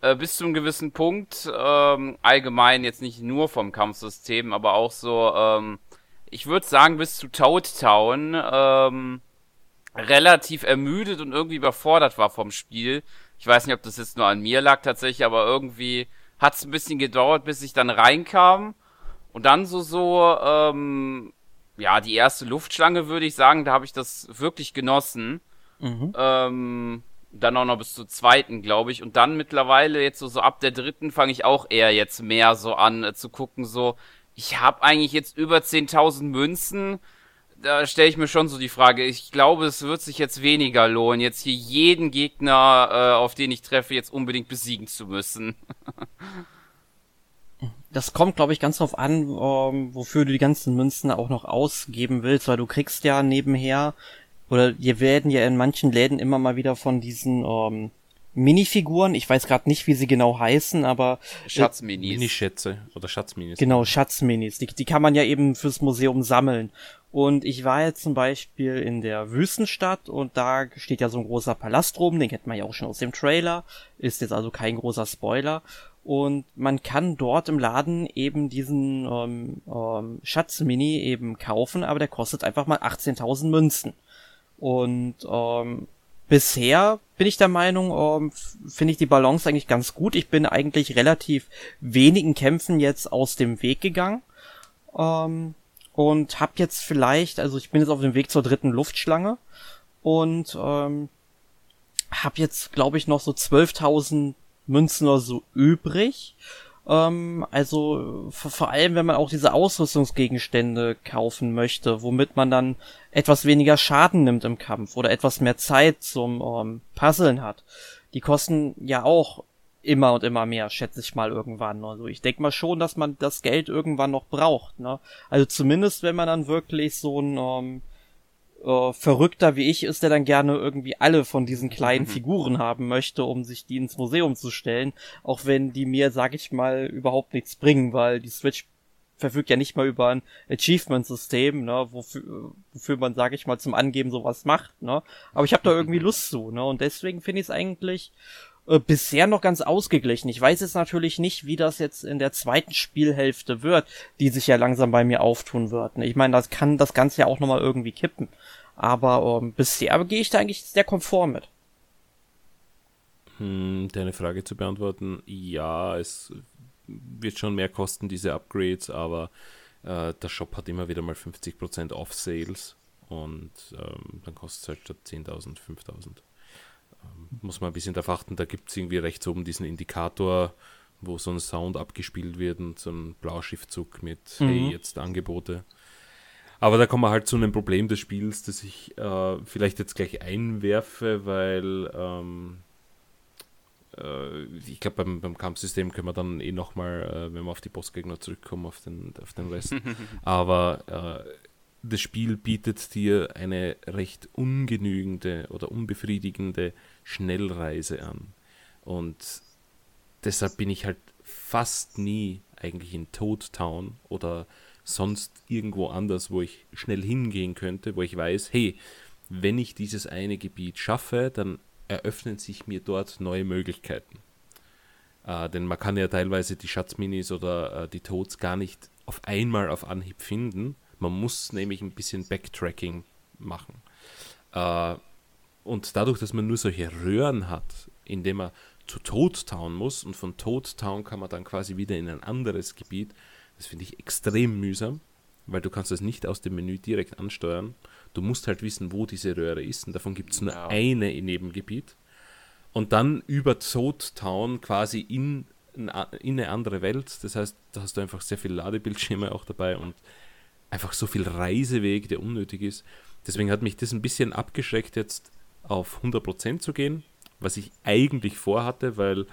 [0.00, 4.90] äh, bis zu einem gewissen Punkt ähm, allgemein jetzt nicht nur vom Kampfsystem, aber auch
[4.90, 5.78] so, ähm,
[6.30, 9.20] ich würde sagen bis zu Toad Town ähm,
[9.94, 13.02] relativ ermüdet und irgendwie überfordert war vom Spiel.
[13.38, 16.64] Ich weiß nicht, ob das jetzt nur an mir lag tatsächlich, aber irgendwie hat es
[16.64, 18.74] ein bisschen gedauert, bis ich dann reinkam.
[19.32, 21.32] Und dann so, so, ähm,
[21.80, 25.40] ja, die erste Luftschlange würde ich sagen, da habe ich das wirklich genossen.
[25.78, 26.12] Mhm.
[26.16, 29.02] Ähm, dann auch noch bis zur zweiten, glaube ich.
[29.02, 32.56] Und dann mittlerweile jetzt so, so ab der dritten fange ich auch eher jetzt mehr
[32.56, 33.96] so an äh, zu gucken, so,
[34.34, 36.98] ich habe eigentlich jetzt über 10.000 Münzen.
[37.56, 40.88] Da stelle ich mir schon so die Frage, ich glaube, es wird sich jetzt weniger
[40.88, 45.56] lohnen, jetzt hier jeden Gegner, äh, auf den ich treffe, jetzt unbedingt besiegen zu müssen.
[47.92, 51.44] das kommt, glaube ich, ganz drauf an, ähm, wofür du die ganzen Münzen auch noch
[51.44, 53.94] ausgeben willst, weil du kriegst ja nebenher,
[54.48, 57.90] oder wir werden ja in manchen Läden immer mal wieder von diesen ähm,
[58.32, 62.10] Minifiguren, ich weiß gerade nicht, wie sie genau heißen, aber äh, Schatzminis.
[62.10, 63.58] Minischätze oder Schatzminis.
[63.58, 64.58] Genau, Schatzminis.
[64.58, 66.70] Die, die kann man ja eben fürs Museum sammeln.
[67.12, 71.24] Und ich war jetzt zum Beispiel in der Wüstenstadt und da steht ja so ein
[71.24, 73.64] großer Palast rum, den kennt man ja auch schon aus dem Trailer,
[73.98, 75.62] ist jetzt also kein großer Spoiler.
[76.02, 82.08] Und man kann dort im Laden eben diesen ähm, ähm, Schatzmini eben kaufen, aber der
[82.08, 83.92] kostet einfach mal 18.000 Münzen.
[84.58, 85.88] Und ähm,
[86.28, 88.32] bisher bin ich der Meinung, ähm,
[88.66, 90.14] finde ich die Balance eigentlich ganz gut.
[90.14, 91.46] Ich bin eigentlich relativ
[91.80, 94.22] wenigen Kämpfen jetzt aus dem Weg gegangen.
[94.96, 95.54] Ähm,
[95.92, 99.36] und hab jetzt vielleicht, also ich bin jetzt auf dem Weg zur dritten Luftschlange
[100.02, 101.08] und ähm,
[102.10, 104.34] hab jetzt, glaube ich, noch so 12.000
[104.70, 106.34] Münzen oder so übrig.
[106.86, 112.76] Ähm, also vor allem, wenn man auch diese Ausrüstungsgegenstände kaufen möchte, womit man dann
[113.10, 117.64] etwas weniger Schaden nimmt im Kampf oder etwas mehr Zeit zum ähm, Puzzeln hat.
[118.14, 119.44] Die kosten ja auch
[119.82, 121.84] immer und immer mehr, schätze ich mal irgendwann.
[121.84, 124.78] Also ich denke mal schon, dass man das Geld irgendwann noch braucht.
[124.78, 125.00] Ne?
[125.30, 127.82] Also zumindest, wenn man dann wirklich so ein ähm,
[128.64, 132.10] äh, Verrückter wie ich ist, der dann gerne irgendwie alle von diesen kleinen mhm.
[132.10, 134.92] Figuren haben möchte, um sich die ins Museum zu stellen,
[135.22, 138.66] auch wenn die mir, sag ich mal, überhaupt nichts bringen, weil die Switch
[139.20, 143.74] verfügt ja nicht mal über ein Achievement-System, ne, wofür, wofür man, sag ich mal, zum
[143.74, 145.02] Angeben sowas macht, ne.
[145.32, 148.12] Aber ich habe da irgendwie Lust zu, ne, und deswegen finde ich es eigentlich
[148.66, 150.28] äh, bisher noch ganz ausgeglichen.
[150.28, 153.86] Ich weiß jetzt natürlich nicht, wie das jetzt in der zweiten Spielhälfte wird,
[154.20, 155.98] die sich ja langsam bei mir auftun wird.
[155.98, 156.06] Ne?
[156.06, 158.28] Ich meine, das kann das Ganze ja auch nochmal irgendwie kippen.
[158.76, 161.48] Aber ähm, bisher gehe ich da eigentlich sehr komfort mit.
[163.38, 166.32] Hm, deine Frage zu beantworten, ja, es
[166.86, 169.30] wird schon mehr kosten, diese Upgrades, aber
[169.82, 172.76] äh, der Shop hat immer wieder mal 50% Off-Sales
[173.08, 176.18] und ähm, dann kostet es halt statt 10.000 5.000
[177.42, 180.54] muss man ein bisschen darauf achten, da gibt es irgendwie rechts oben diesen Indikator,
[181.00, 184.46] wo so ein Sound abgespielt wird und so ein Blauschriftzug mit mhm.
[184.46, 185.64] Hey, jetzt Angebote.
[186.58, 189.94] Aber da kommen wir halt zu einem Problem des Spiels, das ich äh, vielleicht jetzt
[189.94, 192.58] gleich einwerfe, weil ähm,
[193.96, 197.62] äh, ich glaube, beim, beim Kampfsystem können wir dann eh nochmal, äh, wenn wir auf
[197.62, 199.74] die Bossgegner zurückkommen, auf den, auf den Rest.
[200.22, 201.49] Aber äh,
[201.82, 206.72] das Spiel bietet dir eine recht ungenügende oder unbefriedigende
[207.04, 208.32] Schnellreise an.
[208.82, 209.42] Und
[210.24, 214.46] deshalb bin ich halt fast nie eigentlich in Toad Town oder
[214.84, 218.78] sonst irgendwo anders, wo ich schnell hingehen könnte, wo ich weiß, hey,
[219.28, 224.18] wenn ich dieses eine Gebiet schaffe, dann eröffnen sich mir dort neue Möglichkeiten.
[225.24, 229.24] Äh, denn man kann ja teilweise die Schatzminis oder äh, die Toads gar nicht auf
[229.24, 233.04] einmal auf Anhieb finden, man muss nämlich ein bisschen Backtracking
[233.38, 233.74] machen.
[234.52, 234.94] Äh,
[235.64, 238.50] und dadurch, dass man nur solche Röhren hat, indem man
[238.86, 242.22] zu Toad Town muss und von Toad Town kann man dann quasi wieder in ein
[242.22, 243.14] anderes Gebiet,
[243.56, 245.00] das finde ich extrem mühsam,
[245.46, 247.74] weil du kannst das nicht aus dem Menü direkt ansteuern.
[248.14, 250.68] Du musst halt wissen, wo diese Röhre ist und davon gibt es nur ja.
[250.68, 251.96] eine in jedem Gebiet.
[252.72, 257.22] Und dann über Toad Town quasi in, in eine andere Welt.
[257.22, 259.94] Das heißt, da hast du einfach sehr viele Ladebildschirme auch dabei und
[260.70, 262.84] einfach so viel Reiseweg, der unnötig ist.
[263.26, 265.30] Deswegen hat mich das ein bisschen abgeschreckt, jetzt
[265.62, 267.02] auf 100% zu gehen,
[267.38, 269.26] was ich eigentlich vorhatte, weil,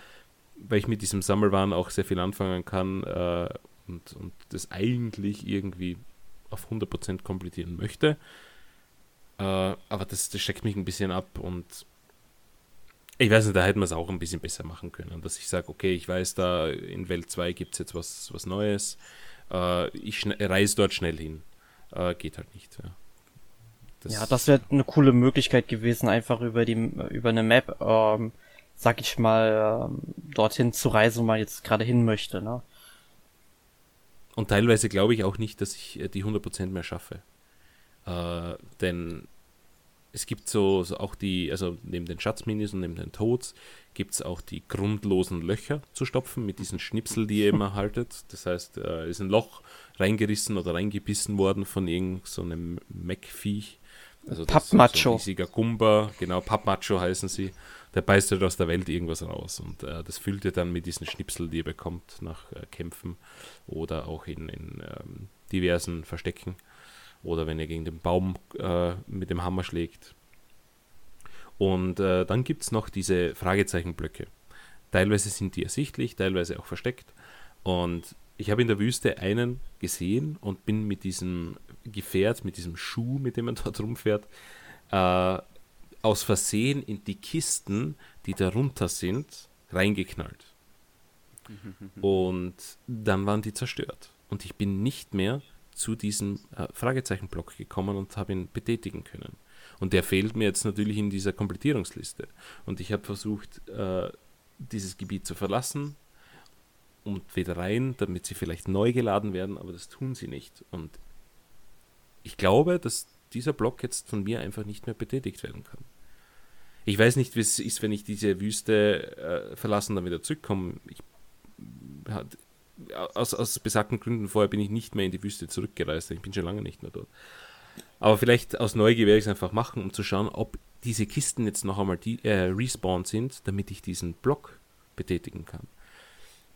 [0.58, 3.50] weil ich mit diesem Sammelwahn auch sehr viel anfangen kann äh,
[3.88, 5.98] und, und das eigentlich irgendwie
[6.50, 8.18] auf 100% komplettieren möchte.
[9.38, 11.86] Äh, aber das, das schreckt mich ein bisschen ab und
[13.20, 15.48] ich weiß nicht, da hätten wir es auch ein bisschen besser machen können, dass ich
[15.48, 18.98] sage, okay, ich weiß, da in Welt 2 gibt es jetzt was, was Neues
[19.52, 21.44] äh, ich reise dort schnell hin.
[21.92, 22.78] Äh, geht halt nicht.
[22.84, 22.92] Ja,
[24.02, 28.32] das, ja, das wäre eine coole Möglichkeit gewesen, einfach über die über eine Map, ähm,
[28.76, 32.42] sag ich mal, ähm, dorthin zu reisen, wo man jetzt gerade hin möchte.
[32.42, 32.62] Ne?
[34.36, 37.22] Und teilweise glaube ich auch nicht, dass ich äh, die 100% mehr schaffe.
[38.06, 39.28] Äh, denn
[40.14, 43.54] es gibt so, so, auch die, also neben den Schatzminis und neben den Toads,
[43.94, 48.26] gibt es auch die grundlosen Löcher zu stopfen mit diesen Schnipsel, die ihr immer haltet.
[48.30, 49.62] Das heißt, äh, ist ein Loch
[49.98, 52.44] reingerissen oder reingebissen worden von irgendeinem so
[52.90, 53.80] Mac-Viech.
[54.28, 54.98] Also Pappmacho.
[54.98, 57.52] So riesiger Gumba, genau, Pappmacho heißen sie.
[57.96, 60.86] Der beißt halt aus der Welt irgendwas raus und äh, das füllt ihr dann mit
[60.86, 63.16] diesen Schnipsel, die ihr bekommt nach äh, Kämpfen
[63.66, 66.58] oder auch in, in ähm, diversen Verstecken
[67.24, 70.16] oder wenn ihr gegen den Baum äh, mit dem Hammer schlägt.
[71.58, 74.28] Und äh, dann gibt es noch diese Fragezeichenblöcke.
[74.92, 77.14] Teilweise sind die ersichtlich, teilweise auch versteckt.
[77.64, 82.78] Und ich habe in der Wüste einen gesehen und bin mit diesem Gefährt, mit diesem
[82.78, 84.28] Schuh, mit dem man dort rumfährt,
[84.92, 85.40] äh,
[86.04, 90.54] aus Versehen in die Kisten, die darunter sind, reingeknallt.
[92.02, 92.56] Und
[92.88, 94.12] dann waren die zerstört.
[94.30, 95.42] Und ich bin nicht mehr
[95.78, 99.38] zu diesem äh, Fragezeichenblock gekommen und habe ihn betätigen können.
[99.80, 102.28] Und der fehlt mir jetzt natürlich in dieser Komplettierungsliste.
[102.66, 104.12] Und ich habe versucht, äh,
[104.58, 105.96] dieses Gebiet zu verlassen
[107.04, 110.66] und wieder rein, damit sie vielleicht neu geladen werden, aber das tun sie nicht.
[110.72, 111.00] Und
[112.24, 115.80] ich glaube, dass dieser Block jetzt von mir einfach nicht mehr betätigt werden kann.
[116.86, 120.24] Ich weiß nicht, wie es ist, wenn ich diese Wüste äh, verlassen und dann wieder
[120.24, 120.76] zurückkomme.
[120.88, 121.00] Ich,
[122.10, 122.38] hat,
[123.14, 126.12] aus, aus besagten Gründen vorher bin ich nicht mehr in die Wüste zurückgereist.
[126.12, 127.08] Ich bin schon lange nicht mehr dort.
[128.00, 131.46] Aber vielleicht aus Neugier werde ich es einfach machen, um zu schauen, ob diese Kisten
[131.46, 134.60] jetzt noch einmal die, äh, respawned sind, damit ich diesen Block
[134.96, 135.68] betätigen kann.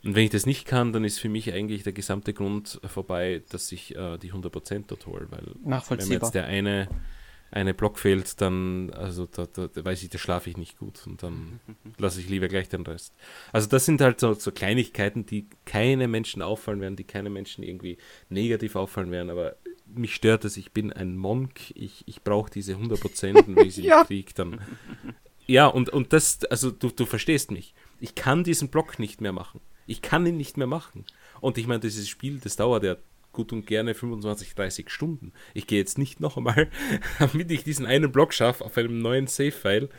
[0.04, 3.44] Und wenn ich das nicht kann, dann ist für mich eigentlich der gesamte Grund vorbei,
[3.50, 5.28] dass ich äh, die 100% dort hole.
[5.30, 5.44] Weil
[5.90, 6.88] wenn mir jetzt der eine,
[7.52, 11.06] eine Block fehlt, dann, also da, da, da weiß ich, da schlafe ich nicht gut
[11.06, 11.60] und dann
[11.98, 13.14] lasse ich lieber gleich den Rest.
[13.52, 17.64] Also das sind halt so, so Kleinigkeiten, die keine Menschen auffallen werden, die keine Menschen
[17.64, 17.98] irgendwie
[18.30, 22.76] negativ auffallen werden, aber mich stört es, ich bin ein Monk, ich, ich brauche diese
[22.76, 24.04] 100% und wenn ich sie ja.
[24.04, 24.62] kriege, dann...
[25.48, 27.74] Ja, und, und das, also du, du verstehst mich.
[28.00, 29.60] Ich kann diesen Block nicht mehr machen.
[29.86, 31.04] Ich kann ihn nicht mehr machen.
[31.42, 32.96] Und ich meine, dieses Spiel, das dauert ja
[33.32, 35.32] gut und gerne 25, 30 Stunden.
[35.54, 36.70] Ich gehe jetzt nicht noch einmal,
[37.20, 39.90] damit ich diesen einen Block schaffe, auf einem neuen Save-File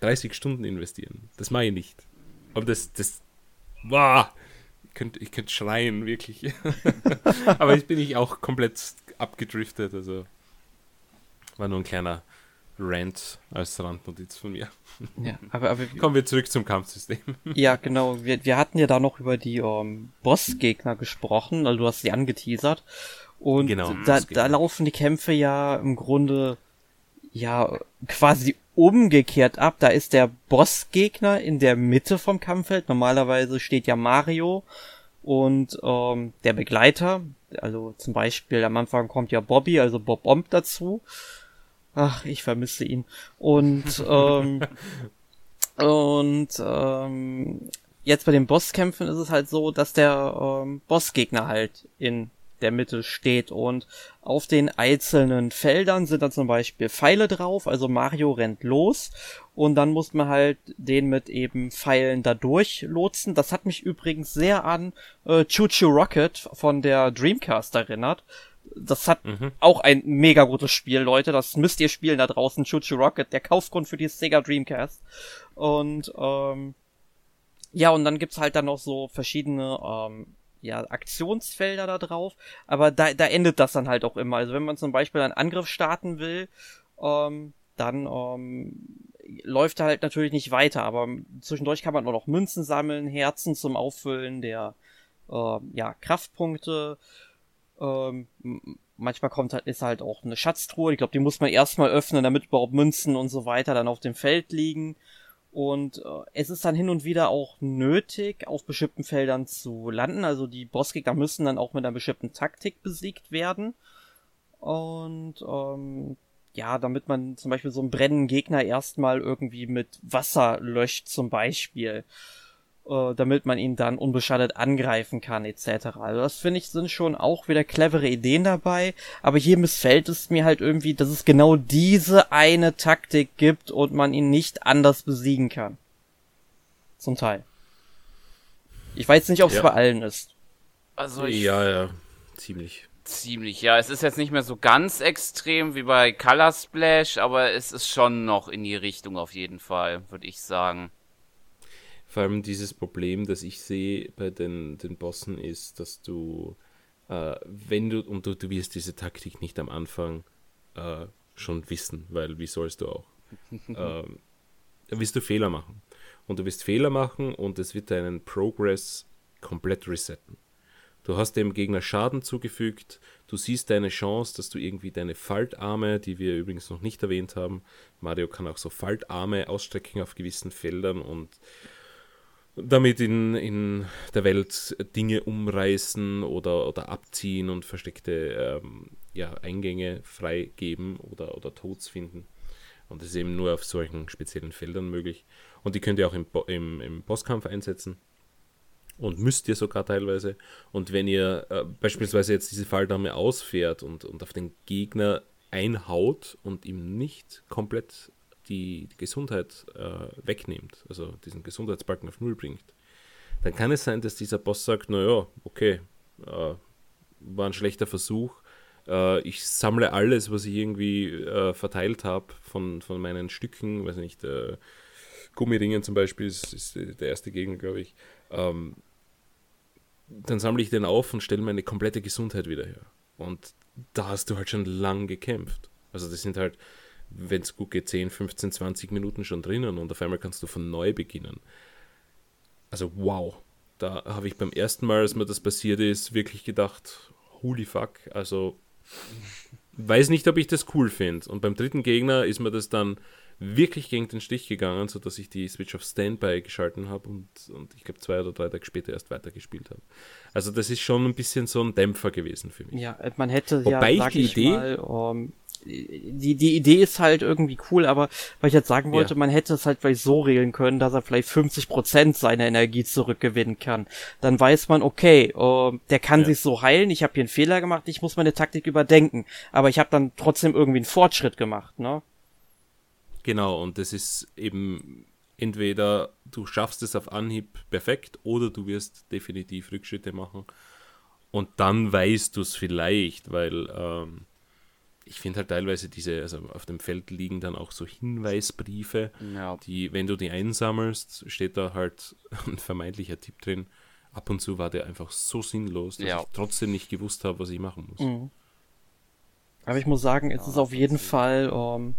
[0.00, 1.28] 30 Stunden investieren.
[1.36, 2.06] Das mache ich nicht.
[2.54, 3.20] Aber das, das,
[3.84, 4.26] wow,
[4.84, 6.52] ich könnte, ich könnte schreien, wirklich.
[7.46, 10.24] Aber jetzt bin ich auch komplett abgedriftet, also
[11.56, 12.22] war nur ein kleiner
[12.80, 14.68] Rant als Randnotiz von mir.
[15.22, 17.18] Ja, aber, aber Kommen wir zurück zum Kampfsystem.
[17.54, 18.22] Ja, genau.
[18.24, 22.12] Wir, wir hatten ja da noch über die ähm, Bossgegner gesprochen, also du hast sie
[22.12, 22.84] angeteasert.
[23.38, 26.58] Und genau, da, da laufen die Kämpfe ja im Grunde
[27.32, 29.76] ja quasi umgekehrt ab.
[29.78, 32.88] Da ist der Bossgegner in der Mitte vom Kampffeld.
[32.88, 34.62] Normalerweise steht ja Mario
[35.22, 37.22] und ähm, der Begleiter.
[37.58, 41.00] Also zum Beispiel am Anfang kommt ja Bobby, also Bob Omb dazu.
[41.94, 43.04] Ach, ich vermisse ihn.
[43.38, 44.60] Und, ähm,
[45.76, 47.70] und ähm,
[48.04, 52.70] jetzt bei den Bosskämpfen ist es halt so, dass der ähm, Bossgegner halt in der
[52.70, 53.86] Mitte steht und
[54.22, 59.10] auf den einzelnen Feldern sind dann zum Beispiel Pfeile drauf, also Mario rennt los
[59.54, 63.34] und dann muss man halt den mit eben Pfeilen da durchlotsen.
[63.34, 64.92] Das hat mich übrigens sehr an
[65.24, 68.24] äh, Choo Choo Rocket von der Dreamcast erinnert,
[68.76, 69.52] das hat mhm.
[69.60, 71.32] auch ein mega gutes Spiel, Leute.
[71.32, 72.64] Das müsst ihr spielen da draußen.
[72.64, 75.02] Chuchu Rocket, der Kaufgrund für die Sega Dreamcast.
[75.54, 76.74] Und ähm,
[77.72, 80.26] ja, und dann gibt's halt dann noch so verschiedene ähm,
[80.62, 82.34] ja, Aktionsfelder da drauf.
[82.66, 84.38] Aber da, da endet das dann halt auch immer.
[84.38, 86.48] Also wenn man zum Beispiel einen Angriff starten will,
[87.02, 88.74] ähm, dann ähm,
[89.42, 90.82] läuft er halt natürlich nicht weiter.
[90.82, 91.08] Aber
[91.40, 94.74] zwischendurch kann man auch noch Münzen sammeln, Herzen zum Auffüllen der
[95.30, 96.98] äh, ja, Kraftpunkte.
[97.80, 98.26] Ähm,
[98.96, 100.92] manchmal kommt halt, ist halt auch eine Schatztruhe.
[100.92, 104.00] Ich glaube, die muss man erstmal öffnen, damit überhaupt Münzen und so weiter dann auf
[104.00, 104.96] dem Feld liegen.
[105.52, 110.24] Und äh, es ist dann hin und wieder auch nötig, auf bestimmten Feldern zu landen.
[110.24, 113.74] Also die Bossgegner müssen dann auch mit einer bestimmten Taktik besiegt werden.
[114.60, 116.16] Und ähm,
[116.52, 121.30] ja, damit man zum Beispiel so einen brennenden Gegner erstmal irgendwie mit Wasser löscht, zum
[121.30, 122.04] Beispiel
[122.90, 125.86] äh, damit man ihn dann unbeschadet angreifen kann, etc.
[125.96, 130.28] Also das finde ich sind schon auch wieder clevere Ideen dabei, aber hier missfällt es
[130.28, 135.04] mir halt irgendwie, dass es genau diese eine Taktik gibt und man ihn nicht anders
[135.04, 135.78] besiegen kann.
[136.98, 137.44] Zum Teil.
[138.96, 139.62] Ich weiß nicht, ob es ja.
[139.62, 140.34] bei allen ist.
[140.96, 141.90] Also ich ja, ja,
[142.36, 142.88] ziemlich.
[143.04, 143.78] Ziemlich, ja.
[143.78, 147.88] Es ist jetzt nicht mehr so ganz extrem wie bei Color Splash, aber es ist
[147.88, 150.90] schon noch in die Richtung auf jeden Fall, würde ich sagen.
[152.10, 156.56] Vor allem dieses Problem, das ich sehe bei den, den Bossen, ist, dass du,
[157.08, 160.24] äh, wenn du, und du, du wirst diese Taktik nicht am Anfang
[160.74, 161.06] äh,
[161.36, 163.06] schon wissen, weil wie sollst du auch?
[163.68, 164.02] äh,
[164.88, 165.82] da wirst du Fehler machen.
[166.26, 169.06] Und du wirst Fehler machen und es wird deinen Progress
[169.40, 170.36] komplett resetten.
[171.04, 172.98] Du hast dem Gegner Schaden zugefügt,
[173.28, 177.36] du siehst deine Chance, dass du irgendwie deine Faltarme, die wir übrigens noch nicht erwähnt
[177.36, 177.62] haben,
[178.00, 181.38] Mario kann auch so Faltarme ausstrecken auf gewissen Feldern und
[182.56, 190.00] damit in, in der Welt Dinge umreißen oder, oder abziehen und versteckte ähm, ja, Eingänge
[190.02, 192.26] freigeben oder, oder Tods finden.
[192.88, 195.24] Und das ist eben nur auf solchen speziellen Feldern möglich.
[195.62, 197.98] Und die könnt ihr auch im, im, im Bosskampf einsetzen.
[198.98, 200.36] Und müsst ihr sogar teilweise.
[200.72, 206.36] Und wenn ihr äh, beispielsweise jetzt diese Falldame ausfährt und, und auf den Gegner einhaut
[206.42, 208.12] und ihm nicht komplett
[208.50, 212.64] die, Gesundheit äh, wegnimmt, also diesen Gesundheitsbalken auf Null bringt,
[213.42, 215.80] dann kann es sein, dass dieser Boss sagt, naja, okay,
[216.26, 216.54] äh,
[217.20, 218.34] war ein schlechter Versuch.
[218.86, 223.96] Äh, ich sammle alles, was ich irgendwie äh, verteilt habe von, von meinen Stücken, weiß
[223.96, 224.56] nicht, äh,
[225.34, 227.94] Gummiringen zum Beispiel ist, ist, der erste Gegner, glaube ich.
[228.30, 228.76] Ähm,
[230.08, 232.86] dann sammle ich den auf und stelle meine komplette Gesundheit wieder her.
[233.16, 233.54] Und
[233.94, 235.70] da hast du halt schon lang gekämpft.
[235.92, 236.58] Also das sind halt,
[237.10, 240.46] wenn es gut geht, 10, 15, 20 Minuten schon drinnen und auf einmal kannst du
[240.46, 241.40] von neu beginnen.
[242.70, 243.34] Also wow.
[243.78, 247.98] Da habe ich beim ersten Mal, als mir das passiert ist, wirklich gedacht, holy fuck.
[248.12, 248.58] Also
[249.72, 251.28] weiß nicht, ob ich das cool finde.
[251.28, 252.98] Und beim dritten Gegner ist mir das dann
[253.40, 257.74] wirklich gegen den Stich gegangen, sodass ich die Switch auf Standby geschalten habe und, und
[257.74, 259.80] ich glaube zwei oder drei Tage später erst weitergespielt habe.
[260.34, 262.78] Also das ist schon ein bisschen so ein Dämpfer gewesen für mich.
[262.78, 265.32] Ja, man hätte Wobei ja, ich die ich Idee, mal, um,
[265.64, 268.08] die, die Idee ist halt irgendwie cool, aber
[268.40, 269.18] weil ich jetzt sagen wollte, Ja.
[269.18, 273.58] man hätte es halt vielleicht so regeln können, dass er vielleicht 50% seiner Energie zurückgewinnen
[273.58, 273.86] kann.
[274.20, 276.26] Dann weiß man, okay, ähm, der kann Ja.
[276.26, 279.26] sich so heilen, ich habe hier einen Fehler gemacht, ich muss meine Taktik überdenken.
[279.52, 282.02] Aber ich habe dann trotzdem irgendwie einen Fortschritt gemacht, ne?
[283.22, 285.04] Genau, und das ist eben
[285.36, 290.44] entweder du schaffst es auf Anhieb perfekt oder du wirst definitiv Rückschritte machen.
[291.30, 294.22] Und dann weißt du es vielleicht, weil ähm,
[295.04, 299.56] ich finde halt teilweise diese, also auf dem Feld liegen dann auch so Hinweisbriefe, Ja.
[299.66, 302.14] die, wenn du die einsammelst, steht da halt
[302.46, 303.66] ein vermeintlicher Tipp drin.
[304.12, 306.20] Ab und zu war der einfach so sinnlos, dass Ja.
[306.20, 308.00] ich trotzdem nicht gewusst habe, was ich machen muss.
[308.00, 308.30] Mhm.
[309.66, 311.94] Aber ich muss sagen, es ist auf jeden Fall ähm,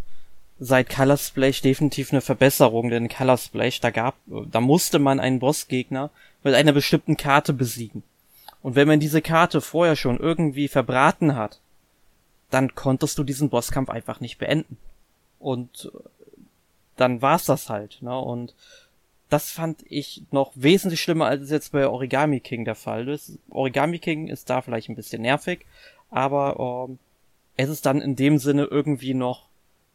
[0.60, 5.40] seit Color Splash definitiv eine Verbesserung, denn Color Splash, da gab, da musste man einen
[5.40, 6.10] Bossgegner
[6.44, 8.04] mit einer bestimmten Karte besiegen.
[8.62, 11.60] Und wenn man diese Karte vorher schon irgendwie verbraten hat,
[12.52, 14.78] dann konntest du diesen Bosskampf einfach nicht beenden.
[15.40, 15.98] Und äh,
[16.98, 18.18] dann war's das halt, ne?
[18.18, 18.54] Und
[19.30, 23.40] das fand ich noch wesentlich schlimmer, als es jetzt bei Origami King der Fall ist.
[23.50, 25.66] Origami King ist da vielleicht ein bisschen nervig,
[26.10, 27.00] aber ähm,
[27.56, 29.48] es ist dann in dem Sinne irgendwie noch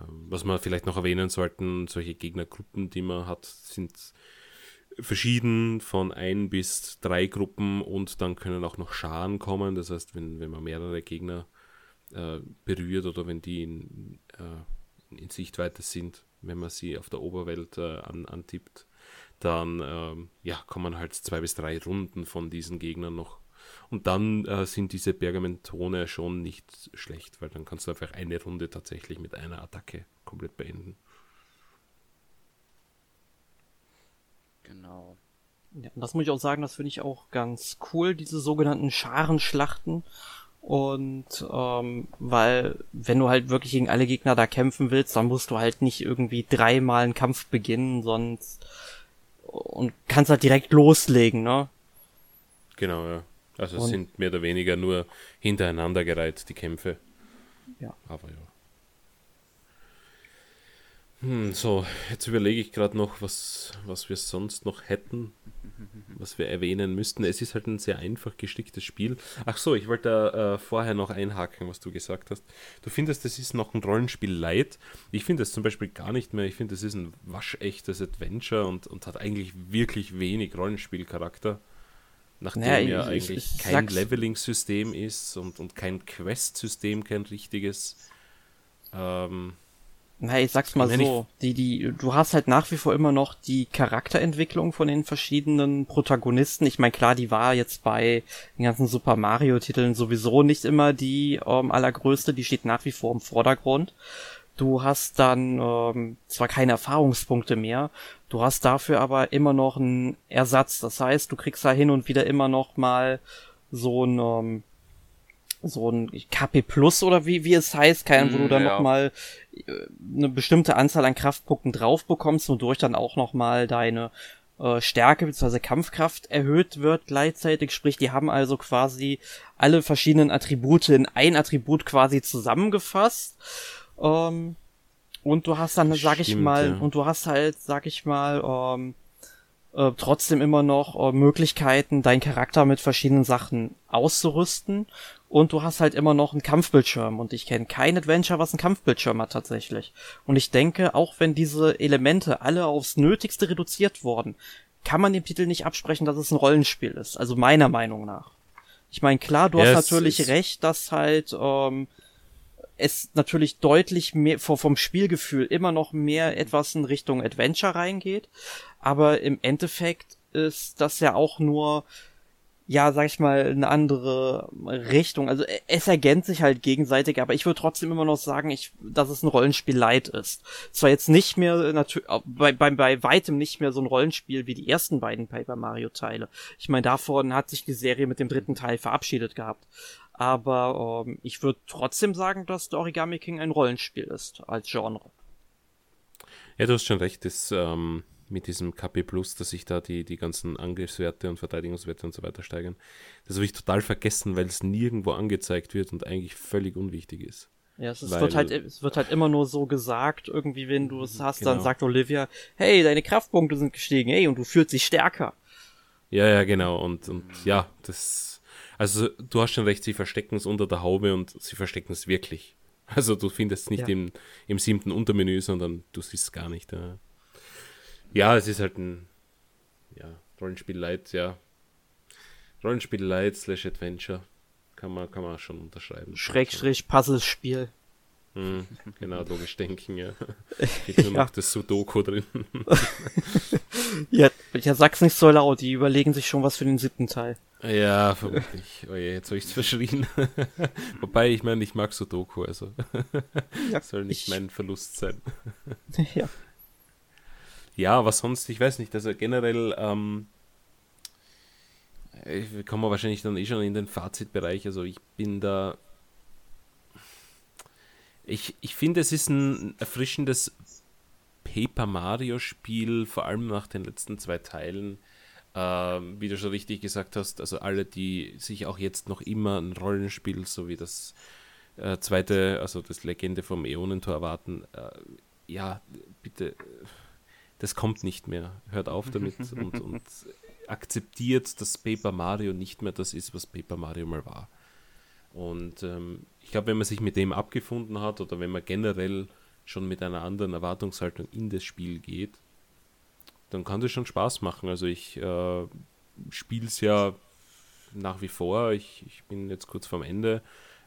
[0.00, 3.92] Ähm, was man vielleicht noch erwähnen sollten, solche Gegnergruppen, die man hat, sind
[5.00, 9.74] verschieden von ein bis drei Gruppen und dann können auch noch Scharen kommen.
[9.74, 11.46] Das heißt, wenn, wenn man mehrere Gegner
[12.12, 17.20] äh, berührt oder wenn die in, äh, in Sichtweite sind, wenn man sie auf der
[17.20, 18.86] Oberwelt äh, an, antippt,
[19.44, 23.38] dann ähm, ja, kommen halt zwei bis drei Runden von diesen Gegnern noch.
[23.90, 28.42] Und dann äh, sind diese Pergamentone schon nicht schlecht, weil dann kannst du einfach eine
[28.42, 30.96] Runde tatsächlich mit einer Attacke komplett beenden.
[34.64, 35.16] Genau.
[35.72, 38.90] Ja, und das muss ich auch sagen, das finde ich auch ganz cool, diese sogenannten
[38.90, 40.04] Scharenschlachten.
[40.60, 45.50] Und ähm, weil, wenn du halt wirklich gegen alle Gegner da kämpfen willst, dann musst
[45.50, 48.64] du halt nicht irgendwie dreimal einen Kampf beginnen, sonst
[49.46, 51.68] und kannst halt direkt loslegen, ne?
[52.76, 53.22] Genau, ja.
[53.56, 55.06] Also es sind mehr oder weniger nur
[55.38, 56.96] hintereinander gereiht, die Kämpfe.
[57.78, 57.94] Ja.
[58.08, 58.34] Aber ja.
[61.24, 65.32] Hm, so, jetzt überlege ich gerade noch, was, was wir sonst noch hätten.
[66.18, 67.24] was wir erwähnen müssten.
[67.24, 69.16] Es ist halt ein sehr einfach gesticktes Spiel.
[69.46, 72.44] Ach so, ich wollte äh, vorher noch einhaken, was du gesagt hast.
[72.82, 74.78] Du findest, das ist noch ein Rollenspiel light.
[75.12, 76.44] Ich finde es zum Beispiel gar nicht mehr.
[76.44, 81.60] Ich finde, das ist ein waschechtes Adventure und, und hat eigentlich wirklich wenig Rollenspielcharakter.
[82.40, 87.22] Nachdem naja, ja ich, eigentlich ich, ich kein Leveling-System ist und, und kein Quest-System, kein
[87.22, 87.96] richtiges.
[88.92, 89.54] Ähm,
[90.26, 93.34] na, ich sag's mal so, die, die, du hast halt nach wie vor immer noch
[93.34, 96.66] die Charakterentwicklung von den verschiedenen Protagonisten.
[96.66, 98.22] Ich meine, klar, die war jetzt bei
[98.58, 103.12] den ganzen Super Mario-Titeln sowieso nicht immer die ähm, allergrößte, die steht nach wie vor
[103.12, 103.94] im Vordergrund.
[104.56, 107.90] Du hast dann ähm, zwar keine Erfahrungspunkte mehr,
[108.28, 110.78] du hast dafür aber immer noch einen Ersatz.
[110.78, 113.20] Das heißt, du kriegst da hin und wieder immer noch mal
[113.72, 114.62] so ein ähm,
[115.68, 118.72] so ein KP Plus oder wie, wie es heißt, kein, wo du mm, dann ja.
[118.74, 119.12] nochmal
[119.52, 119.62] äh,
[120.16, 124.10] eine bestimmte Anzahl an Kraftpunkten drauf bekommst, wodurch dann auch nochmal deine
[124.58, 125.58] äh, Stärke bzw.
[125.58, 127.72] Kampfkraft erhöht wird gleichzeitig.
[127.72, 129.18] Sprich, die haben also quasi
[129.56, 133.36] alle verschiedenen Attribute in ein Attribut quasi zusammengefasst.
[134.00, 134.56] Ähm,
[135.22, 136.76] und du hast dann, sag Stimmt, ich mal, ja.
[136.76, 138.94] und du hast halt, sag ich mal, ähm,
[139.74, 144.86] äh, trotzdem immer noch äh, Möglichkeiten, deinen Charakter mit verschiedenen Sachen auszurüsten.
[145.34, 147.18] Und du hast halt immer noch einen Kampfbildschirm.
[147.18, 149.92] Und ich kenne kein Adventure, was einen Kampfbildschirm hat tatsächlich.
[150.26, 154.36] Und ich denke, auch wenn diese Elemente alle aufs Nötigste reduziert wurden,
[154.84, 157.16] kann man dem Titel nicht absprechen, dass es ein Rollenspiel ist.
[157.16, 158.30] Also meiner Meinung nach.
[158.92, 161.88] Ich meine, klar, du ja, hast natürlich recht, dass halt ähm,
[162.76, 168.28] es natürlich deutlich mehr vom Spielgefühl immer noch mehr etwas in Richtung Adventure reingeht.
[168.78, 171.82] Aber im Endeffekt ist das ja auch nur,
[172.66, 175.28] ja, sag ich mal, eine andere Richtung.
[175.28, 178.72] Also e, es ergänzt sich halt gegenseitig, aber ich würde trotzdem immer noch sagen, ich,
[178.80, 180.42] dass es ein Rollenspiel light ist.
[180.72, 184.54] Zwar jetzt nicht mehr, natürlich, bei, bei, bei weitem nicht mehr so ein Rollenspiel wie
[184.54, 186.28] die ersten beiden Paper Mario Teile.
[186.58, 189.66] Ich meine, davon hat sich die Serie mit dem dritten Teil verabschiedet gehabt.
[190.14, 195.10] Aber ähm, ich würde trotzdem sagen, dass der Origami King ein Rollenspiel ist als Genre.
[196.56, 200.04] Ja, du hast schon recht, das, ähm, mit diesem KP Plus, dass sich da die,
[200.04, 202.76] die ganzen Angriffswerte und Verteidigungswerte und so weiter steigern.
[203.26, 207.50] Das habe ich total vergessen, weil es nirgendwo angezeigt wird und eigentlich völlig unwichtig ist.
[207.76, 211.02] Ja, es, weil, wird halt, es wird halt immer nur so gesagt, irgendwie, wenn du
[211.02, 211.52] es hast, genau.
[211.52, 215.34] dann sagt Olivia, hey, deine Kraftpunkte sind gestiegen, hey, und du fühlst dich stärker.
[216.10, 216.78] Ja, ja, genau.
[216.80, 218.34] Und, und ja, das
[218.78, 222.06] also du hast schon recht, sie verstecken es unter der Haube und sie verstecken es
[222.06, 222.56] wirklich.
[222.86, 223.88] Also du findest es nicht ja.
[223.88, 224.12] im,
[224.46, 226.72] im siebten Untermenü, sondern du siehst es gar nicht.
[226.72, 226.98] Ja.
[228.14, 229.06] Ja, es ist halt ein
[229.96, 230.08] ja,
[230.40, 231.36] Rollenspiel Light, ja.
[232.62, 234.22] Rollenspiel Light slash Adventure.
[234.76, 236.16] Kann man, kann man schon unterschreiben.
[236.16, 237.68] Schrägstrich Puzzlespiel.
[238.34, 238.66] Hm,
[239.00, 240.12] genau, logisch denken, ja.
[240.86, 241.24] Geht nur ja.
[241.24, 242.24] noch das Sudoku drin.
[244.10, 247.36] ja, ja, sag's nicht so laut, die überlegen sich schon was für den siebten Teil.
[247.62, 248.86] Ja, vermutlich.
[248.90, 250.06] Oh je, jetzt habe ich es verschrien.
[251.00, 252.72] Wobei, ich meine, ich mag Sudoku, also
[253.72, 254.28] ja, soll nicht ich...
[254.28, 255.22] mein Verlust sein.
[256.14, 256.28] ja.
[257.76, 260.26] Ja, aber sonst, ich weiß nicht, also generell, ähm,
[262.66, 265.76] kommen wir wahrscheinlich dann eh schon in den Fazitbereich, also ich bin da
[268.26, 270.56] ich, ich finde, es ist ein erfrischendes
[271.44, 274.98] Paper Mario Spiel, vor allem nach den letzten zwei Teilen.
[275.54, 279.60] Ähm, wie du schon richtig gesagt hast, also alle, die sich auch jetzt noch immer
[279.60, 281.14] ein Rollenspiel, so wie das
[281.76, 284.90] äh, zweite, also das Legende vom Äonentor erwarten, äh,
[285.46, 285.80] ja,
[286.22, 286.56] bitte,
[287.64, 288.60] das kommt nicht mehr.
[288.68, 290.02] Hört auf damit und, und
[290.66, 294.50] akzeptiert, dass Paper Mario nicht mehr das ist, was Paper Mario mal war.
[295.32, 299.28] Und ähm, ich glaube, wenn man sich mit dem abgefunden hat oder wenn man generell
[299.64, 302.36] schon mit einer anderen Erwartungshaltung in das Spiel geht,
[303.48, 304.68] dann kann das schon Spaß machen.
[304.68, 305.66] Also ich äh,
[306.28, 307.14] spiele es ja
[307.94, 308.72] nach wie vor.
[308.72, 310.42] Ich, ich bin jetzt kurz vorm Ende.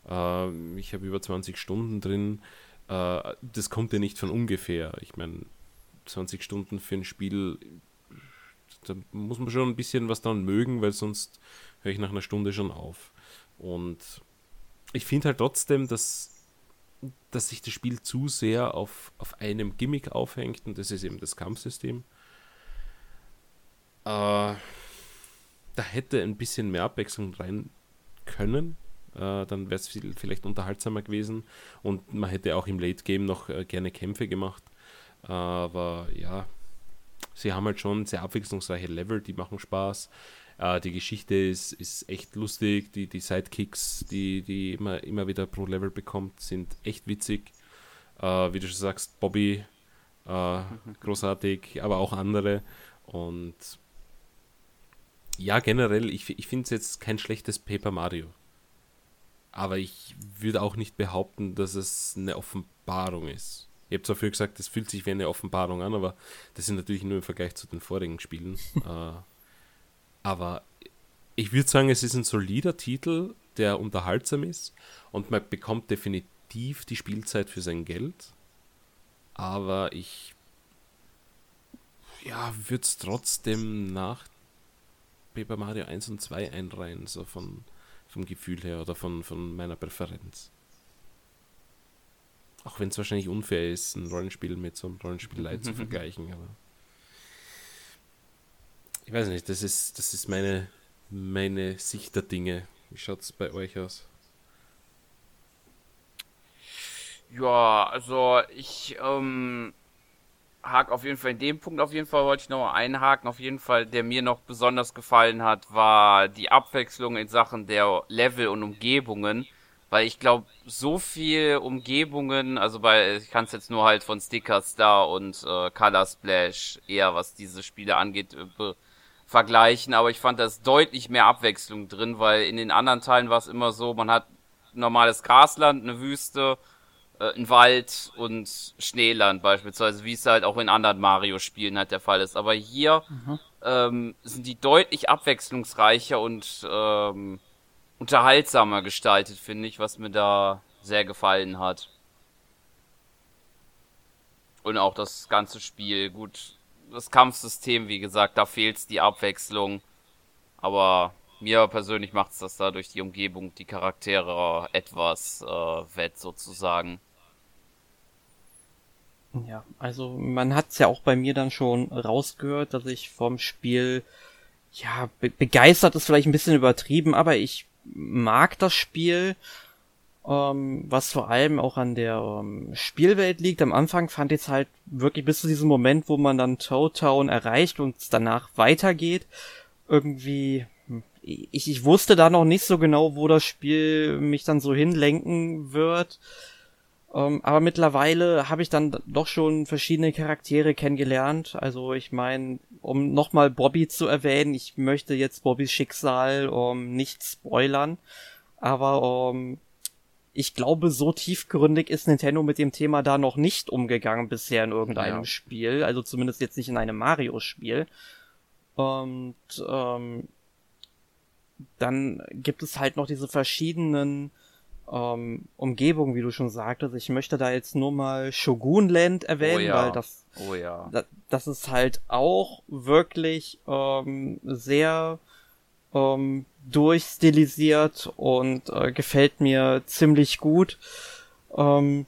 [0.08, 2.44] Äh, ich habe über 20 Stunden drin.
[2.88, 4.94] Äh, das kommt ja nicht von ungefähr.
[5.02, 5.48] Ich meine,
[6.08, 7.60] 20 Stunden für ein Spiel,
[8.86, 11.40] da muss man schon ein bisschen was dran mögen, weil sonst
[11.82, 13.12] höre ich nach einer Stunde schon auf.
[13.58, 14.22] Und
[14.94, 16.44] ich finde halt trotzdem, dass,
[17.32, 21.20] dass sich das Spiel zu sehr auf, auf einem Gimmick aufhängt und das ist eben
[21.20, 22.04] das Kampfsystem.
[24.06, 24.56] Äh,
[25.76, 27.70] da hätte ein bisschen mehr Abwechslung rein
[28.26, 28.78] können.
[29.16, 31.44] Äh, dann wäre es vielleicht unterhaltsamer gewesen
[31.84, 34.64] und man hätte auch im Late Game noch äh, gerne Kämpfe gemacht.
[35.28, 36.48] Aber ja,
[37.34, 40.10] sie haben halt schon sehr abwechslungsreiche Level, die machen Spaß.
[40.58, 42.92] Äh, die Geschichte ist, ist echt lustig.
[42.94, 47.52] Die, die Sidekicks, die, die immer, immer wieder pro Level bekommt, sind echt witzig.
[48.20, 49.64] Äh, wie du schon sagst, Bobby,
[50.26, 50.62] äh,
[51.00, 52.64] großartig, aber auch andere.
[53.06, 53.56] Und
[55.38, 58.28] ja, generell, ich, ich finde es jetzt kein schlechtes Paper Mario.
[59.52, 63.67] Aber ich würde auch nicht behaupten, dass es eine Offenbarung ist.
[63.90, 66.16] Ich habe zwar früher gesagt, das fühlt sich wie eine Offenbarung an, aber
[66.56, 68.58] das sind natürlich nur im Vergleich zu den vorigen Spielen.
[68.86, 69.14] äh,
[70.24, 70.64] aber
[71.36, 74.74] ich würde sagen, es ist ein solider Titel, der unterhaltsam ist
[75.12, 78.34] und man bekommt definitiv die Spielzeit für sein Geld.
[79.34, 80.34] Aber ich
[82.24, 84.26] ja, würde es trotzdem nach
[85.34, 87.64] Paper Mario 1 und 2 einreihen, so von,
[88.08, 90.52] vom Gefühl her oder von, von meiner Präferenz.
[92.68, 96.34] Auch wenn es wahrscheinlich unfair ist, ein Rollenspiel mit so einem Rollenspiel Light zu vergleichen,
[96.34, 96.50] aber
[99.06, 100.68] ich weiß nicht, das ist, das ist meine,
[101.10, 102.68] meine Sicht der Dinge.
[102.90, 104.06] Wie schaut es bei euch aus?
[107.32, 109.74] Ja, also ich ähm,
[110.62, 113.30] hake auf jeden Fall in dem Punkt auf jeden Fall wollte ich noch einhaken.
[113.30, 118.04] Auf jeden Fall, der mir noch besonders gefallen hat, war die Abwechslung in Sachen der
[118.10, 119.48] Level und Umgebungen.
[119.90, 124.20] Weil ich glaube, so viel Umgebungen, also bei, ich kann es jetzt nur halt von
[124.20, 128.74] Sticker Star und äh, Color Splash eher, was diese Spiele angeht, äh,
[129.26, 133.30] vergleichen, aber ich fand da ist deutlich mehr Abwechslung drin, weil in den anderen Teilen
[133.30, 134.28] war es immer so, man hat
[134.74, 136.58] normales Grasland, eine Wüste,
[137.20, 142.00] äh, ein Wald und Schneeland beispielsweise, wie es halt auch in anderen Mario-Spielen halt der
[142.00, 142.38] Fall ist.
[142.38, 143.40] Aber hier mhm.
[143.64, 147.40] ähm, sind die deutlich abwechslungsreicher und ähm,
[148.00, 151.90] unterhaltsamer gestaltet, finde ich, was mir da sehr gefallen hat.
[154.64, 156.58] Und auch das ganze Spiel, gut,
[156.92, 159.82] das Kampfsystem, wie gesagt, da fehlt die Abwechslung.
[160.58, 166.18] Aber mir persönlich macht es das da durch die Umgebung, die Charaktere etwas äh, wett
[166.18, 167.00] sozusagen.
[169.48, 173.38] Ja, also man hat es ja auch bei mir dann schon rausgehört, dass ich vom
[173.38, 174.04] Spiel,
[174.74, 179.36] ja, be begeistert ist vielleicht ein bisschen übertrieben, aber ich mag das Spiel
[180.28, 183.62] ähm, was vor allem auch an der ähm, Spielwelt liegt.
[183.62, 186.98] Am Anfang fand ich es halt wirklich bis zu diesem Moment, wo man dann Toad
[186.98, 189.26] Town erreicht und danach weitergeht,
[189.88, 194.60] irgendwie hm, ich, ich wusste da noch nicht so genau, wo das Spiel mich dann
[194.60, 196.20] so hinlenken wird.
[197.14, 201.56] Ähm, aber mittlerweile habe ich dann doch schon verschiedene Charaktere kennengelernt.
[201.56, 207.24] Also ich meine, um nochmal Bobby zu erwähnen, ich möchte jetzt Bobbys Schicksal ähm, nicht
[207.24, 207.98] spoilern.
[208.58, 209.58] Aber ähm,
[210.34, 214.72] ich glaube, so tiefgründig ist Nintendo mit dem Thema da noch nicht umgegangen bisher in
[214.72, 215.26] irgendeinem ja.
[215.26, 215.84] Spiel.
[215.84, 217.88] Also zumindest jetzt nicht in einem Mario-Spiel.
[218.76, 219.36] Und
[219.68, 220.28] ähm,
[221.80, 224.30] dann gibt es halt noch diese verschiedenen
[224.92, 226.96] ähm, Umgebungen, wie du schon sagtest.
[226.96, 229.84] Ich möchte da jetzt nur mal Shogunland erwähnen, oh ja.
[229.84, 230.90] weil das, oh ja.
[230.92, 235.20] das, das ist halt auch wirklich ähm, sehr
[235.94, 240.78] ähm, durchstilisiert und äh, gefällt mir ziemlich gut.
[241.56, 242.06] Ähm,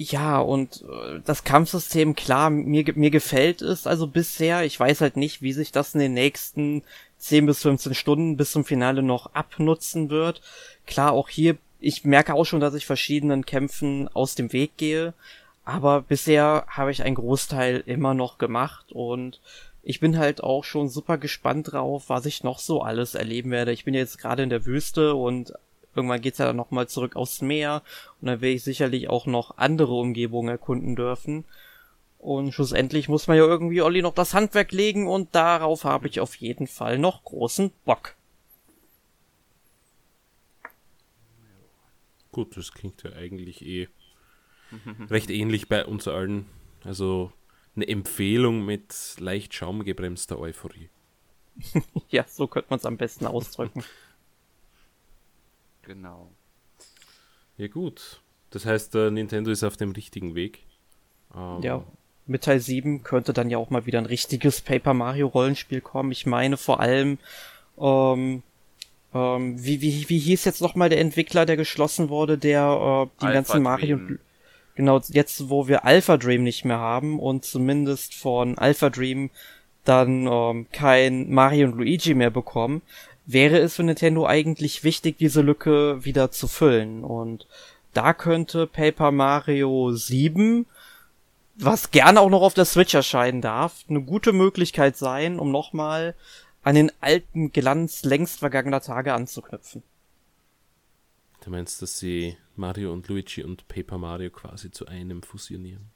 [0.00, 4.64] ja, und äh, das Kampfsystem, klar, mir, mir gefällt es also bisher.
[4.64, 6.84] Ich weiß halt nicht, wie sich das in den nächsten
[7.18, 10.40] 10 bis 15 Stunden bis zum Finale noch abnutzen wird.
[10.86, 15.14] Klar, auch hier, ich merke auch schon, dass ich verschiedenen Kämpfen aus dem Weg gehe.
[15.64, 19.40] Aber bisher habe ich einen Großteil immer noch gemacht und
[19.82, 23.72] ich bin halt auch schon super gespannt drauf, was ich noch so alles erleben werde.
[23.72, 25.52] Ich bin jetzt gerade in der Wüste und
[25.94, 27.82] irgendwann geht's ja dann nochmal zurück aufs Meer
[28.20, 31.44] und dann werde ich sicherlich auch noch andere Umgebungen erkunden dürfen.
[32.18, 36.20] Und schlussendlich muss man ja irgendwie Olli noch das Handwerk legen und darauf habe ich
[36.20, 38.16] auf jeden Fall noch großen Bock.
[42.32, 43.88] Gut, das klingt ja eigentlich eh
[45.10, 46.46] recht ähnlich bei uns allen.
[46.84, 47.32] Also
[47.74, 50.90] eine Empfehlung mit leicht schaumgebremster Euphorie.
[52.10, 53.84] ja, so könnte man es am besten ausdrücken.
[55.88, 56.30] genau.
[57.56, 58.20] Ja gut.
[58.50, 60.60] Das heißt, äh, Nintendo ist auf dem richtigen Weg.
[61.34, 61.82] Ähm, ja,
[62.26, 66.12] mit Teil 7 könnte dann ja auch mal wieder ein richtiges Paper Mario Rollenspiel kommen.
[66.12, 67.18] Ich meine vor allem,
[67.78, 68.42] ähm,
[69.12, 73.26] ähm, wie, wie, wie hieß jetzt nochmal der Entwickler, der geschlossen wurde, der äh, die
[73.26, 73.96] Alpha ganzen Mario...
[73.96, 74.18] Dream
[74.78, 79.28] genau jetzt, wo wir Alpha Dream nicht mehr haben und zumindest von Alpha Dream
[79.84, 82.82] dann ähm, kein Mario und Luigi mehr bekommen,
[83.28, 87.04] wäre es für Nintendo eigentlich wichtig, diese Lücke wieder zu füllen.
[87.04, 87.46] Und
[87.92, 90.66] da könnte Paper Mario 7,
[91.56, 96.14] was gerne auch noch auf der Switch erscheinen darf, eine gute Möglichkeit sein, um nochmal
[96.62, 99.82] an den alten Glanz längst vergangener Tage anzuknüpfen.
[101.44, 105.90] Du meinst, dass sie Mario und Luigi und Paper Mario quasi zu einem fusionieren?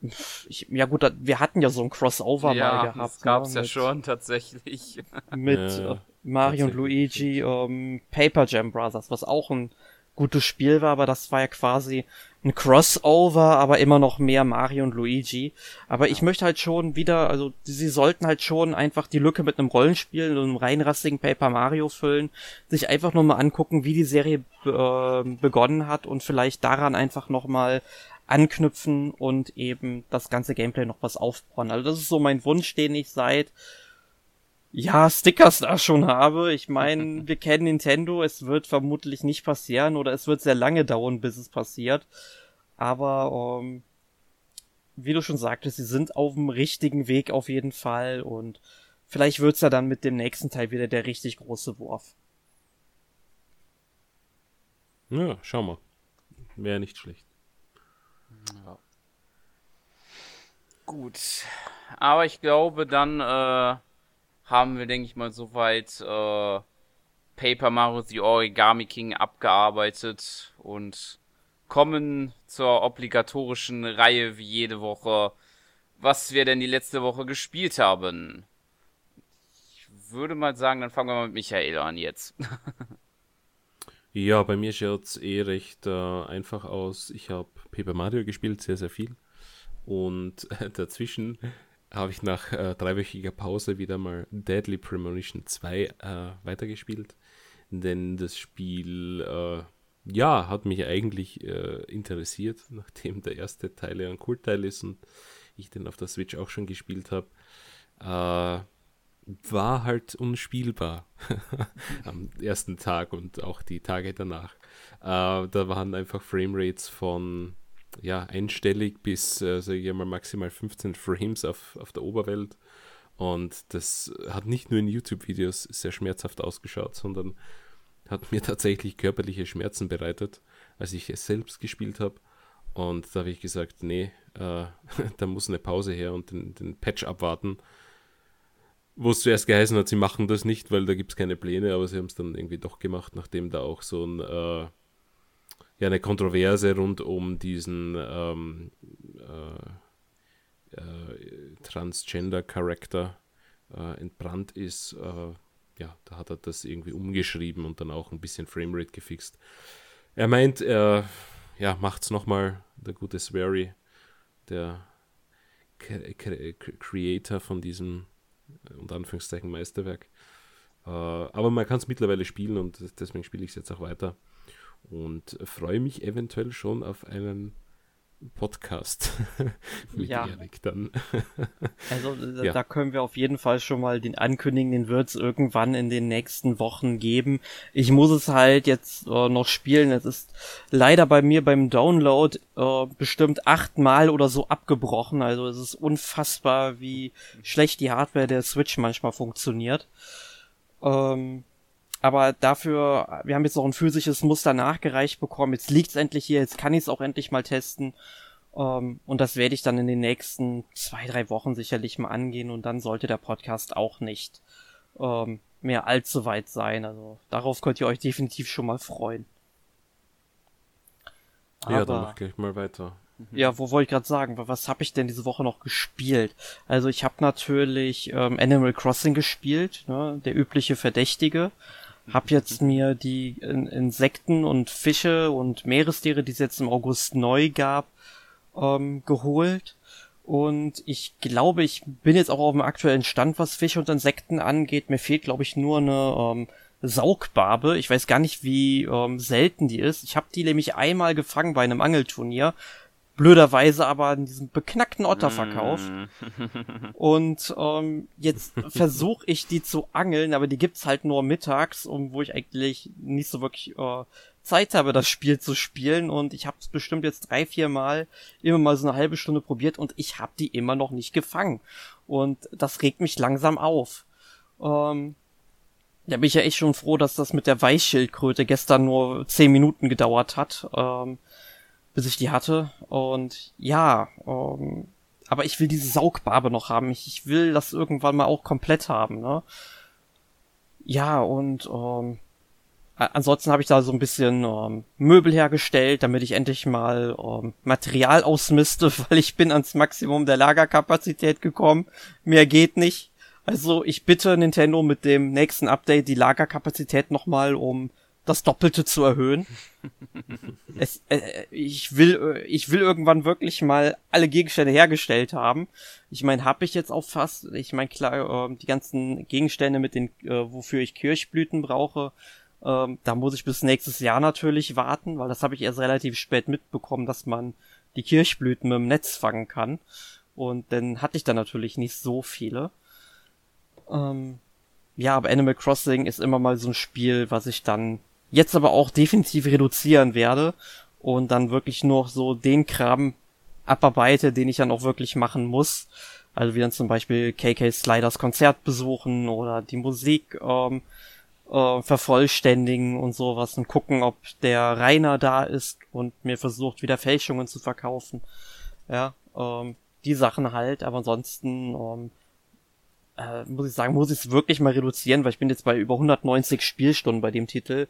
[0.00, 3.14] ich, ja gut, wir hatten ja so ein Crossover ja, mal gehabt.
[3.14, 5.02] Das gab's ne, ja schon tatsächlich.
[5.34, 9.70] Mit ja, Mario und Luigi, ähm, Paper Jam Brothers, was auch ein
[10.18, 12.04] gutes Spiel war, aber das war ja quasi
[12.44, 15.52] ein Crossover, aber immer noch mehr Mario und Luigi.
[15.86, 19.58] Aber ich möchte halt schon wieder, also sie sollten halt schon einfach die Lücke mit
[19.58, 22.30] einem Rollenspiel und einem reinrastigen Paper Mario füllen,
[22.68, 27.28] sich einfach nur mal angucken, wie die Serie äh, begonnen hat und vielleicht daran einfach
[27.28, 27.80] noch mal
[28.26, 31.70] anknüpfen und eben das ganze Gameplay noch was aufbauen.
[31.70, 33.52] Also das ist so mein Wunsch, den ich seit
[34.70, 36.52] ja, Stickers da schon habe.
[36.52, 40.84] Ich meine, wir kennen Nintendo, es wird vermutlich nicht passieren oder es wird sehr lange
[40.84, 42.06] dauern, bis es passiert.
[42.76, 43.82] Aber ähm,
[44.96, 48.60] wie du schon sagtest, sie sind auf dem richtigen Weg auf jeden Fall und
[49.06, 52.14] vielleicht wird's ja dann mit dem nächsten Teil wieder der richtig große Wurf.
[55.10, 55.78] Ja, schau mal.
[56.56, 57.24] Wäre nicht schlecht.
[58.64, 58.78] Ja.
[60.84, 61.18] Gut.
[61.96, 63.76] Aber ich glaube, dann äh,
[64.48, 66.60] haben wir, denke ich mal, soweit äh,
[67.36, 71.18] Paper Mario The Origami King abgearbeitet und
[71.68, 75.32] kommen zur obligatorischen Reihe wie jede Woche,
[75.98, 78.44] was wir denn die letzte Woche gespielt haben.
[79.52, 82.34] Ich würde mal sagen, dann fangen wir mal mit Michael an jetzt.
[84.14, 87.10] ja, bei mir schaut es eh recht äh, einfach aus.
[87.10, 89.14] Ich habe Paper Mario gespielt, sehr, sehr viel.
[89.84, 91.38] Und dazwischen
[91.92, 97.16] habe ich nach äh, dreiwöchiger Pause wieder mal Deadly Premonition 2 äh, weitergespielt.
[97.70, 99.62] Denn das Spiel, äh,
[100.04, 104.98] ja, hat mich eigentlich äh, interessiert, nachdem der erste Teil ja ein Kultteil ist und
[105.56, 107.28] ich den auf der Switch auch schon gespielt habe.
[108.00, 108.64] Äh,
[109.50, 111.06] war halt unspielbar
[112.04, 114.54] am ersten Tag und auch die Tage danach.
[115.00, 117.54] Äh, da waren einfach Framerates von
[118.00, 122.56] ja, einstellig bis, äh, ich mal, maximal 15 Frames auf, auf der Oberwelt.
[123.16, 127.34] Und das hat nicht nur in YouTube-Videos sehr schmerzhaft ausgeschaut, sondern
[128.08, 130.40] hat mir tatsächlich körperliche Schmerzen bereitet,
[130.78, 132.20] als ich es selbst gespielt habe.
[132.74, 134.66] Und da habe ich gesagt, nee, äh,
[135.16, 137.58] da muss eine Pause her und den, den Patch abwarten.
[138.94, 141.72] Wo es zuerst geheißen hat, sie machen das nicht, weil da gibt es keine Pläne,
[141.74, 144.68] aber sie haben es dann irgendwie doch gemacht, nachdem da auch so ein äh,
[145.78, 148.72] ja eine Kontroverse rund um diesen ähm,
[149.18, 153.18] äh, äh, Transgender-Charakter
[153.74, 154.94] äh, entbrannt ist.
[154.94, 155.34] Äh,
[155.78, 159.38] ja, da hat er das irgendwie umgeschrieben und dann auch ein bisschen Framerate gefixt.
[160.16, 161.08] Er meint, er
[161.58, 163.72] ja, macht's nochmal, der gute Swery,
[164.48, 164.84] der
[165.78, 168.06] Creator von diesem,
[168.68, 170.08] äh, unter Anführungszeichen, Meisterwerk.
[170.86, 174.16] Äh, aber man kann es mittlerweile spielen und deswegen spiele ich es jetzt auch weiter
[174.90, 177.52] und freue mich eventuell schon auf einen
[178.34, 179.12] Podcast
[179.94, 180.26] mit ja.
[180.26, 180.90] Erik dann.
[181.90, 182.52] also ja.
[182.52, 185.88] da können wir auf jeden Fall schon mal den ankündigen, den wird es irgendwann in
[185.88, 187.40] den nächsten Wochen geben.
[187.72, 189.92] Ich muss es halt jetzt äh, noch spielen.
[189.92, 190.32] Es ist
[190.70, 195.22] leider bei mir beim Download äh, bestimmt achtmal oder so abgebrochen.
[195.22, 197.12] Also es ist unfassbar, wie
[197.42, 199.86] schlecht die Hardware der Switch manchmal funktioniert.
[200.82, 201.44] Ähm,
[202.00, 205.52] aber dafür, wir haben jetzt noch ein physisches Muster nachgereicht bekommen.
[205.52, 207.94] Jetzt liegt's endlich hier, jetzt kann ich es auch endlich mal testen.
[208.56, 212.50] Ähm, und das werde ich dann in den nächsten zwei, drei Wochen sicherlich mal angehen
[212.50, 214.40] und dann sollte der Podcast auch nicht
[214.98, 216.84] ähm, mehr allzu weit sein.
[216.84, 219.26] Also darauf könnt ihr euch definitiv schon mal freuen.
[221.62, 222.92] Aber, ja, dann mach gleich mal weiter.
[223.32, 226.36] Ja, wo wollte ich gerade sagen, was habe ich denn diese Woche noch gespielt?
[226.68, 231.50] Also ich habe natürlich ähm, Animal Crossing gespielt, ne, der übliche Verdächtige.
[232.12, 237.50] Hab jetzt mir die Insekten und Fische und Meerestiere, die es jetzt im August neu
[237.50, 237.88] gab,
[238.56, 239.76] ähm, geholt.
[240.24, 244.40] Und ich glaube, ich bin jetzt auch auf dem aktuellen Stand, was Fische und Insekten
[244.40, 244.90] angeht.
[244.90, 246.48] Mir fehlt, glaube ich, nur eine ähm,
[246.82, 247.78] Saugbarbe.
[247.78, 250.04] Ich weiß gar nicht, wie ähm, selten die ist.
[250.04, 252.54] Ich habe die nämlich einmal gefangen bei einem Angelturnier
[253.18, 255.90] blöderweise aber in diesem beknackten Otterverkauf.
[255.90, 256.04] Mm.
[256.94, 262.12] und ähm, jetzt versuche ich die zu angeln, aber die gibt's halt nur mittags, um
[262.12, 264.04] wo ich eigentlich nicht so wirklich äh,
[264.42, 266.08] Zeit habe, das Spiel zu spielen.
[266.08, 268.06] Und ich habe es bestimmt jetzt drei, vier Mal
[268.40, 271.60] immer mal so eine halbe Stunde probiert und ich habe die immer noch nicht gefangen.
[272.06, 274.06] Und das regt mich langsam auf.
[274.60, 275.16] Ähm,
[276.06, 279.50] da bin ich ja echt schon froh, dass das mit der Weichschildkröte gestern nur zehn
[279.50, 280.68] Minuten gedauert hat.
[280.74, 281.18] Ähm,
[281.98, 282.70] bis ich die hatte.
[282.88, 284.86] Und ja, ähm,
[285.26, 286.92] aber ich will diese Saugbarbe noch haben.
[286.92, 289.42] Ich, ich will das irgendwann mal auch komplett haben, ne?
[290.84, 292.20] Ja, und ähm,
[292.94, 297.52] ansonsten habe ich da so ein bisschen ähm, Möbel hergestellt, damit ich endlich mal ähm,
[297.64, 301.86] Material ausmiste, weil ich bin ans Maximum der Lagerkapazität gekommen.
[302.22, 303.10] Mehr geht nicht.
[303.44, 307.90] Also ich bitte Nintendo mit dem nächsten Update die Lagerkapazität nochmal um
[308.28, 309.46] das Doppelte zu erhöhen.
[310.78, 315.68] es, äh, ich will, äh, ich will irgendwann wirklich mal alle Gegenstände hergestellt haben.
[316.10, 317.46] Ich meine, habe ich jetzt auch fast.
[317.54, 322.12] Ich meine, klar, äh, die ganzen Gegenstände mit den, äh, wofür ich Kirchblüten brauche,
[322.64, 326.16] ähm, da muss ich bis nächstes Jahr natürlich warten, weil das habe ich erst relativ
[326.16, 327.54] spät mitbekommen, dass man
[327.96, 329.78] die Kirchblüten mit dem Netz fangen kann.
[330.34, 332.70] Und dann hatte ich da natürlich nicht so viele.
[333.90, 334.38] Ähm,
[334.96, 338.00] ja, aber Animal Crossing ist immer mal so ein Spiel, was ich dann
[338.30, 340.54] jetzt aber auch definitiv reduzieren werde
[341.00, 343.14] und dann wirklich nur so den Kram
[343.66, 345.88] abarbeite, den ich dann auch wirklich machen muss.
[346.34, 350.82] Also wie dann zum Beispiel KK Sliders Konzert besuchen oder die Musik ähm,
[351.50, 356.98] äh, vervollständigen und sowas und gucken, ob der Rainer da ist und mir versucht, wieder
[356.98, 358.20] Fälschungen zu verkaufen.
[358.88, 362.10] Ja, ähm, die Sachen halt, aber ansonsten ähm,
[363.18, 365.76] äh, muss ich sagen, muss ich es wirklich mal reduzieren, weil ich bin jetzt bei
[365.76, 367.88] über 190 Spielstunden bei dem Titel.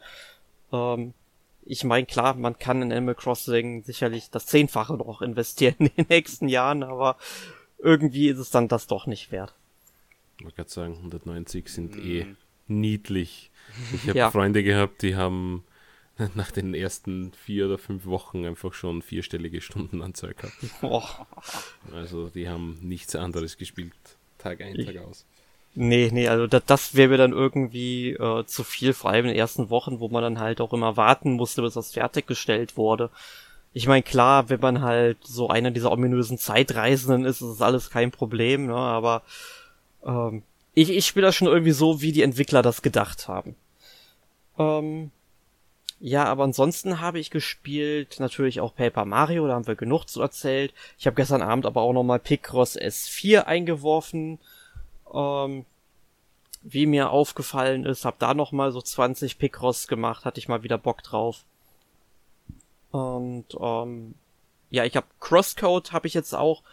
[0.73, 1.13] Ähm,
[1.65, 6.07] ich meine, klar, man kann in Animal Crossing sicherlich das Zehnfache noch investieren in den
[6.09, 7.17] nächsten Jahren, aber
[7.77, 9.53] irgendwie ist es dann das doch nicht wert.
[10.37, 12.07] Ich wollte gerade sagen, 190 sind mm.
[12.07, 12.25] eh
[12.67, 13.51] niedlich.
[13.93, 14.31] Ich habe ja.
[14.31, 15.63] Freunde gehabt, die haben
[16.35, 20.55] nach den ersten vier oder fünf Wochen einfach schon vierstellige Stundenanzahl gehabt.
[20.81, 21.03] Oh.
[21.93, 23.93] Also die haben nichts anderes gespielt,
[24.39, 25.25] Tag ein, Tag aus.
[25.75, 29.31] Nee, nee, also das, das wäre mir dann irgendwie äh, zu viel, vor allem in
[29.31, 33.11] den ersten Wochen, wo man dann halt auch immer warten musste, bis das fertiggestellt wurde.
[33.71, 37.91] Ich meine, klar, wenn man halt so einer dieser ominösen Zeitreisenden ist, ist das alles
[37.91, 38.75] kein Problem, ne?
[38.75, 39.21] aber
[40.03, 40.41] ähm,
[40.73, 43.55] ich, ich spiele das schon irgendwie so, wie die Entwickler das gedacht haben.
[44.57, 45.11] Ähm,
[45.99, 50.21] ja, aber ansonsten habe ich gespielt natürlich auch Paper Mario, da haben wir genug zu
[50.21, 50.73] erzählt.
[50.97, 54.39] Ich habe gestern Abend aber auch nochmal Picross S4 eingeworfen.
[55.13, 55.65] Ähm,
[56.61, 60.77] wie mir aufgefallen ist, habe da nochmal so 20 Picross gemacht, hatte ich mal wieder
[60.77, 61.43] Bock drauf.
[62.91, 64.15] Und ähm,
[64.69, 66.63] ja, ich habe Crosscode habe ich jetzt auch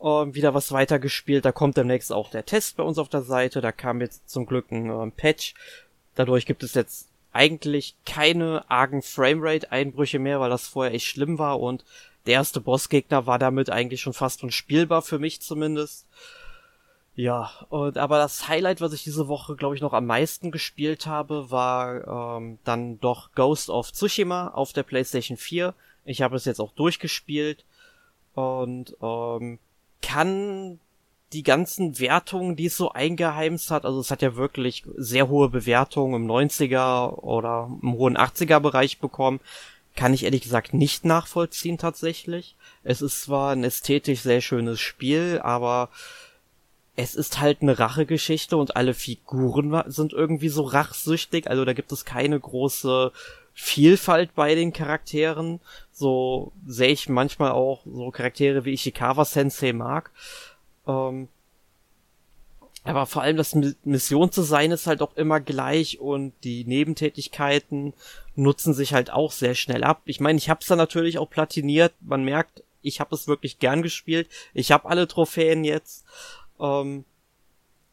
[0.00, 1.44] äh, wieder was weitergespielt.
[1.44, 3.60] Da kommt demnächst auch der Test bei uns auf der Seite.
[3.60, 5.54] Da kam jetzt zum Glück ein äh, Patch.
[6.14, 11.60] Dadurch gibt es jetzt eigentlich keine argen Framerate-Einbrüche mehr, weil das vorher echt schlimm war
[11.60, 11.84] und
[12.26, 16.06] der erste Bossgegner war damit eigentlich schon fast unspielbar für mich zumindest.
[17.14, 21.06] Ja, und aber das Highlight, was ich diese Woche, glaube ich, noch am meisten gespielt
[21.06, 25.74] habe, war ähm, dann doch Ghost of Tsushima auf der PlayStation 4.
[26.04, 27.64] Ich habe es jetzt auch durchgespielt
[28.34, 29.58] und ähm,
[30.00, 30.78] kann
[31.32, 35.48] die ganzen Wertungen, die es so eingeheimst hat, also es hat ja wirklich sehr hohe
[35.48, 39.40] Bewertungen im 90er oder im hohen 80er Bereich bekommen,
[39.94, 42.56] kann ich ehrlich gesagt nicht nachvollziehen tatsächlich.
[42.84, 45.90] Es ist zwar ein ästhetisch sehr schönes Spiel, aber
[46.96, 51.92] es ist halt eine Rachegeschichte und alle Figuren sind irgendwie so rachsüchtig, also da gibt
[51.92, 53.12] es keine große
[53.60, 55.58] Vielfalt bei den Charakteren.
[55.90, 60.12] So sehe ich manchmal auch so Charaktere wie Ishikawa Sensei mag.
[60.88, 61.28] Ähm,
[62.84, 67.92] aber vor allem das Missionsdesign ist halt auch immer gleich und die Nebentätigkeiten
[68.34, 70.02] nutzen sich halt auch sehr schnell ab.
[70.06, 71.92] Ich meine, ich hab's da natürlich auch platiniert.
[72.00, 74.28] Man merkt, ich habe es wirklich gern gespielt.
[74.54, 76.06] Ich habe alle Trophäen jetzt.
[76.58, 77.04] Ähm,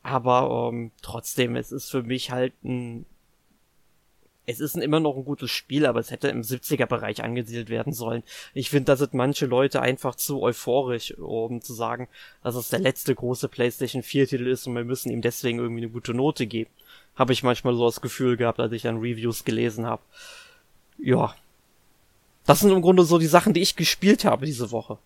[0.01, 3.05] aber ähm, trotzdem, es ist für mich halt ein
[4.45, 8.23] es ist immer noch ein gutes Spiel, aber es hätte im 70er-Bereich angesiedelt werden sollen.
[8.53, 12.07] Ich finde, da sind manche Leute einfach zu euphorisch, um zu sagen,
[12.43, 15.91] dass es der letzte große PlayStation 4-Titel ist und wir müssen ihm deswegen irgendwie eine
[15.91, 16.69] gute Note geben.
[17.15, 20.03] Habe ich manchmal so das Gefühl gehabt, als ich dann Reviews gelesen habe.
[20.97, 21.35] Ja.
[22.45, 24.99] Das sind im Grunde so die Sachen, die ich gespielt habe diese Woche.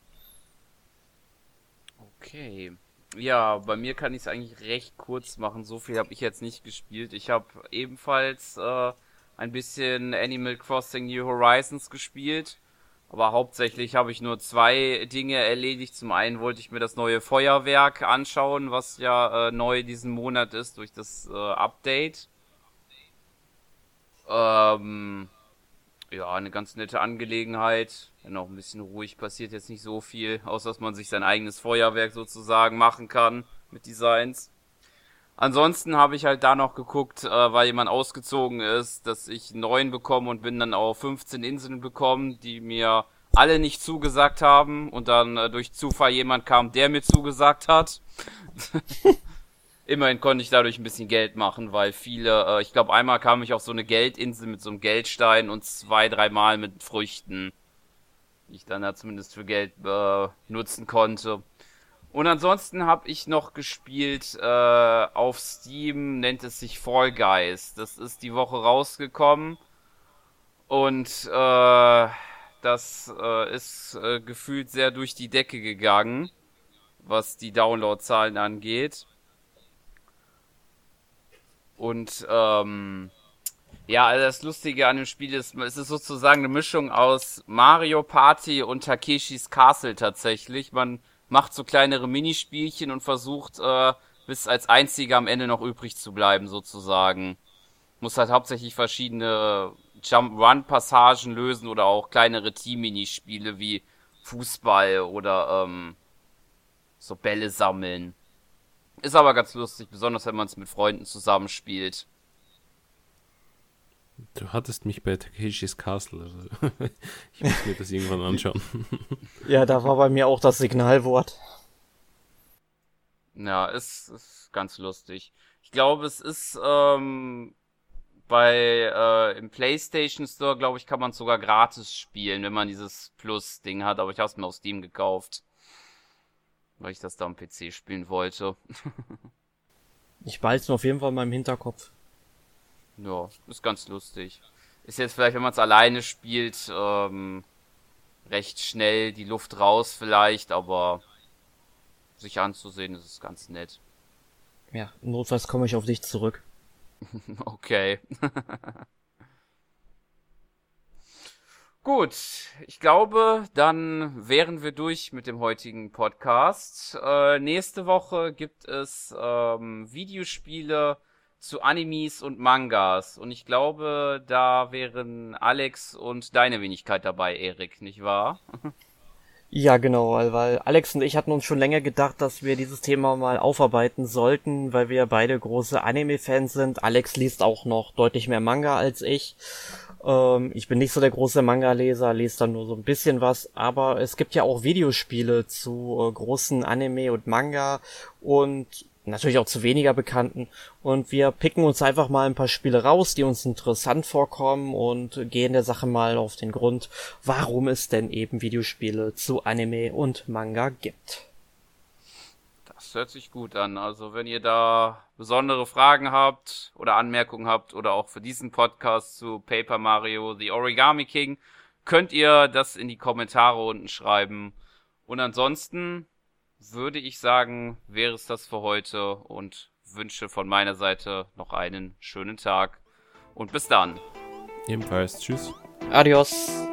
[2.19, 2.73] Okay.
[3.15, 5.63] Ja, bei mir kann ich es eigentlich recht kurz machen.
[5.63, 7.13] So viel habe ich jetzt nicht gespielt.
[7.13, 8.91] Ich habe ebenfalls äh,
[9.39, 12.59] ein bisschen Animal Crossing New Horizons gespielt.
[13.07, 15.95] Aber hauptsächlich habe ich nur zwei Dinge erledigt.
[15.95, 20.53] Zum einen wollte ich mir das neue Feuerwerk anschauen, was ja äh, neu diesen Monat
[20.53, 22.27] ist durch das äh, Update.
[24.27, 25.29] Ähm,
[26.11, 28.11] ja, eine ganz nette Angelegenheit.
[28.23, 31.23] Wenn auch ein bisschen ruhig passiert jetzt nicht so viel, außer dass man sich sein
[31.23, 34.51] eigenes Feuerwerk sozusagen machen kann mit Designs.
[35.41, 39.89] Ansonsten habe ich halt da noch geguckt, äh, weil jemand ausgezogen ist, dass ich neun
[39.89, 45.07] bekomme und bin dann auf 15 Inseln bekommen, die mir alle nicht zugesagt haben und
[45.07, 48.01] dann äh, durch Zufall jemand kam, der mir zugesagt hat.
[49.85, 53.41] immerhin konnte ich dadurch ein bisschen Geld machen, weil viele, äh, ich glaube einmal kam
[53.41, 57.53] ich auf so eine Geldinsel mit so einem Geldstein und zwei, dreimal mit Früchten,
[58.49, 61.41] die ich dann da zumindest für Geld äh, nutzen konnte.
[62.11, 64.45] Und ansonsten habe ich noch gespielt äh,
[65.13, 67.75] auf Steam, nennt es sich Fall Guys.
[67.75, 69.57] Das ist die Woche rausgekommen
[70.67, 72.07] und äh,
[72.61, 76.31] das äh, ist äh, gefühlt sehr durch die Decke gegangen,
[76.99, 79.05] was die Downloadzahlen angeht.
[81.77, 83.09] Und ähm,
[83.87, 88.03] ja, also das Lustige an dem Spiel ist, es ist sozusagen eine Mischung aus Mario
[88.03, 90.71] Party und Takeshis Castle tatsächlich.
[90.71, 90.99] Man
[91.29, 93.93] macht so kleinere Minispielchen und versucht, äh,
[94.27, 97.37] bis als einziger am Ende noch übrig zu bleiben, sozusagen.
[97.99, 99.73] Muss halt hauptsächlich verschiedene
[100.03, 103.83] Jump-Run-Passagen lösen oder auch kleinere Team-Minispiele wie
[104.23, 105.95] Fußball oder ähm,
[106.97, 108.13] so Bälle sammeln.
[109.01, 112.05] Ist aber ganz lustig, besonders wenn man es mit Freunden zusammenspielt.
[114.33, 116.23] Du hattest mich bei Takeshis Castle.
[116.23, 116.73] Also
[117.33, 118.61] ich muss mir das irgendwann anschauen.
[119.47, 121.39] ja, da war bei mir auch das Signalwort.
[123.35, 125.33] Ja, ist, ist ganz lustig.
[125.61, 127.55] Ich glaube, es ist ähm,
[128.27, 133.13] bei äh, im PlayStation Store, glaube ich, kann man sogar gratis spielen, wenn man dieses
[133.17, 133.99] Plus-Ding hat.
[133.99, 135.43] Aber ich habe es mir auf Steam gekauft,
[136.77, 138.55] weil ich das da am PC spielen wollte.
[140.25, 141.91] ich behalte es mir auf jeden Fall in meinem Hinterkopf.
[143.03, 144.41] Ja, ist ganz lustig.
[144.83, 147.43] Ist jetzt vielleicht, wenn man es alleine spielt, ähm,
[148.29, 151.01] recht schnell die Luft raus vielleicht, aber
[152.17, 153.79] sich anzusehen, ist es ganz nett.
[154.73, 156.43] Ja, notfalls komme ich auf dich zurück.
[157.45, 157.99] okay.
[161.83, 162.15] Gut,
[162.67, 166.99] ich glaube, dann wären wir durch mit dem heutigen Podcast.
[167.01, 170.97] Äh, nächste Woche gibt es ähm, Videospiele
[171.39, 173.17] zu Animes und Mangas.
[173.17, 178.39] Und ich glaube, da wären Alex und deine Wenigkeit dabei, Erik, nicht wahr?
[179.51, 183.15] Ja, genau, weil Alex und ich hatten uns schon länger gedacht, dass wir dieses Thema
[183.15, 186.83] mal aufarbeiten sollten, weil wir beide große Anime-Fans sind.
[186.83, 189.35] Alex liest auch noch deutlich mehr Manga als ich.
[190.03, 193.49] Ähm, ich bin nicht so der große Manga-Leser, lese dann nur so ein bisschen was,
[193.55, 197.81] aber es gibt ja auch Videospiele zu äh, großen Anime und Manga
[198.21, 200.47] und natürlich auch zu weniger bekannten.
[200.81, 205.29] Und wir picken uns einfach mal ein paar Spiele raus, die uns interessant vorkommen und
[205.29, 206.89] gehen der Sache mal auf den Grund,
[207.23, 211.29] warum es denn eben Videospiele zu Anime und Manga gibt.
[212.89, 213.77] Das hört sich gut an.
[213.77, 219.17] Also wenn ihr da besondere Fragen habt oder Anmerkungen habt oder auch für diesen Podcast
[219.17, 221.37] zu Paper Mario The Origami King,
[221.85, 224.53] könnt ihr das in die Kommentare unten schreiben.
[225.05, 226.07] Und ansonsten
[226.59, 231.95] würde ich sagen, wäre es das für heute und wünsche von meiner Seite noch einen
[231.99, 232.79] schönen Tag
[233.33, 233.99] und bis dann.
[234.67, 235.19] Ebenfalls.
[235.19, 235.53] Tschüss.
[235.91, 236.69] Adios.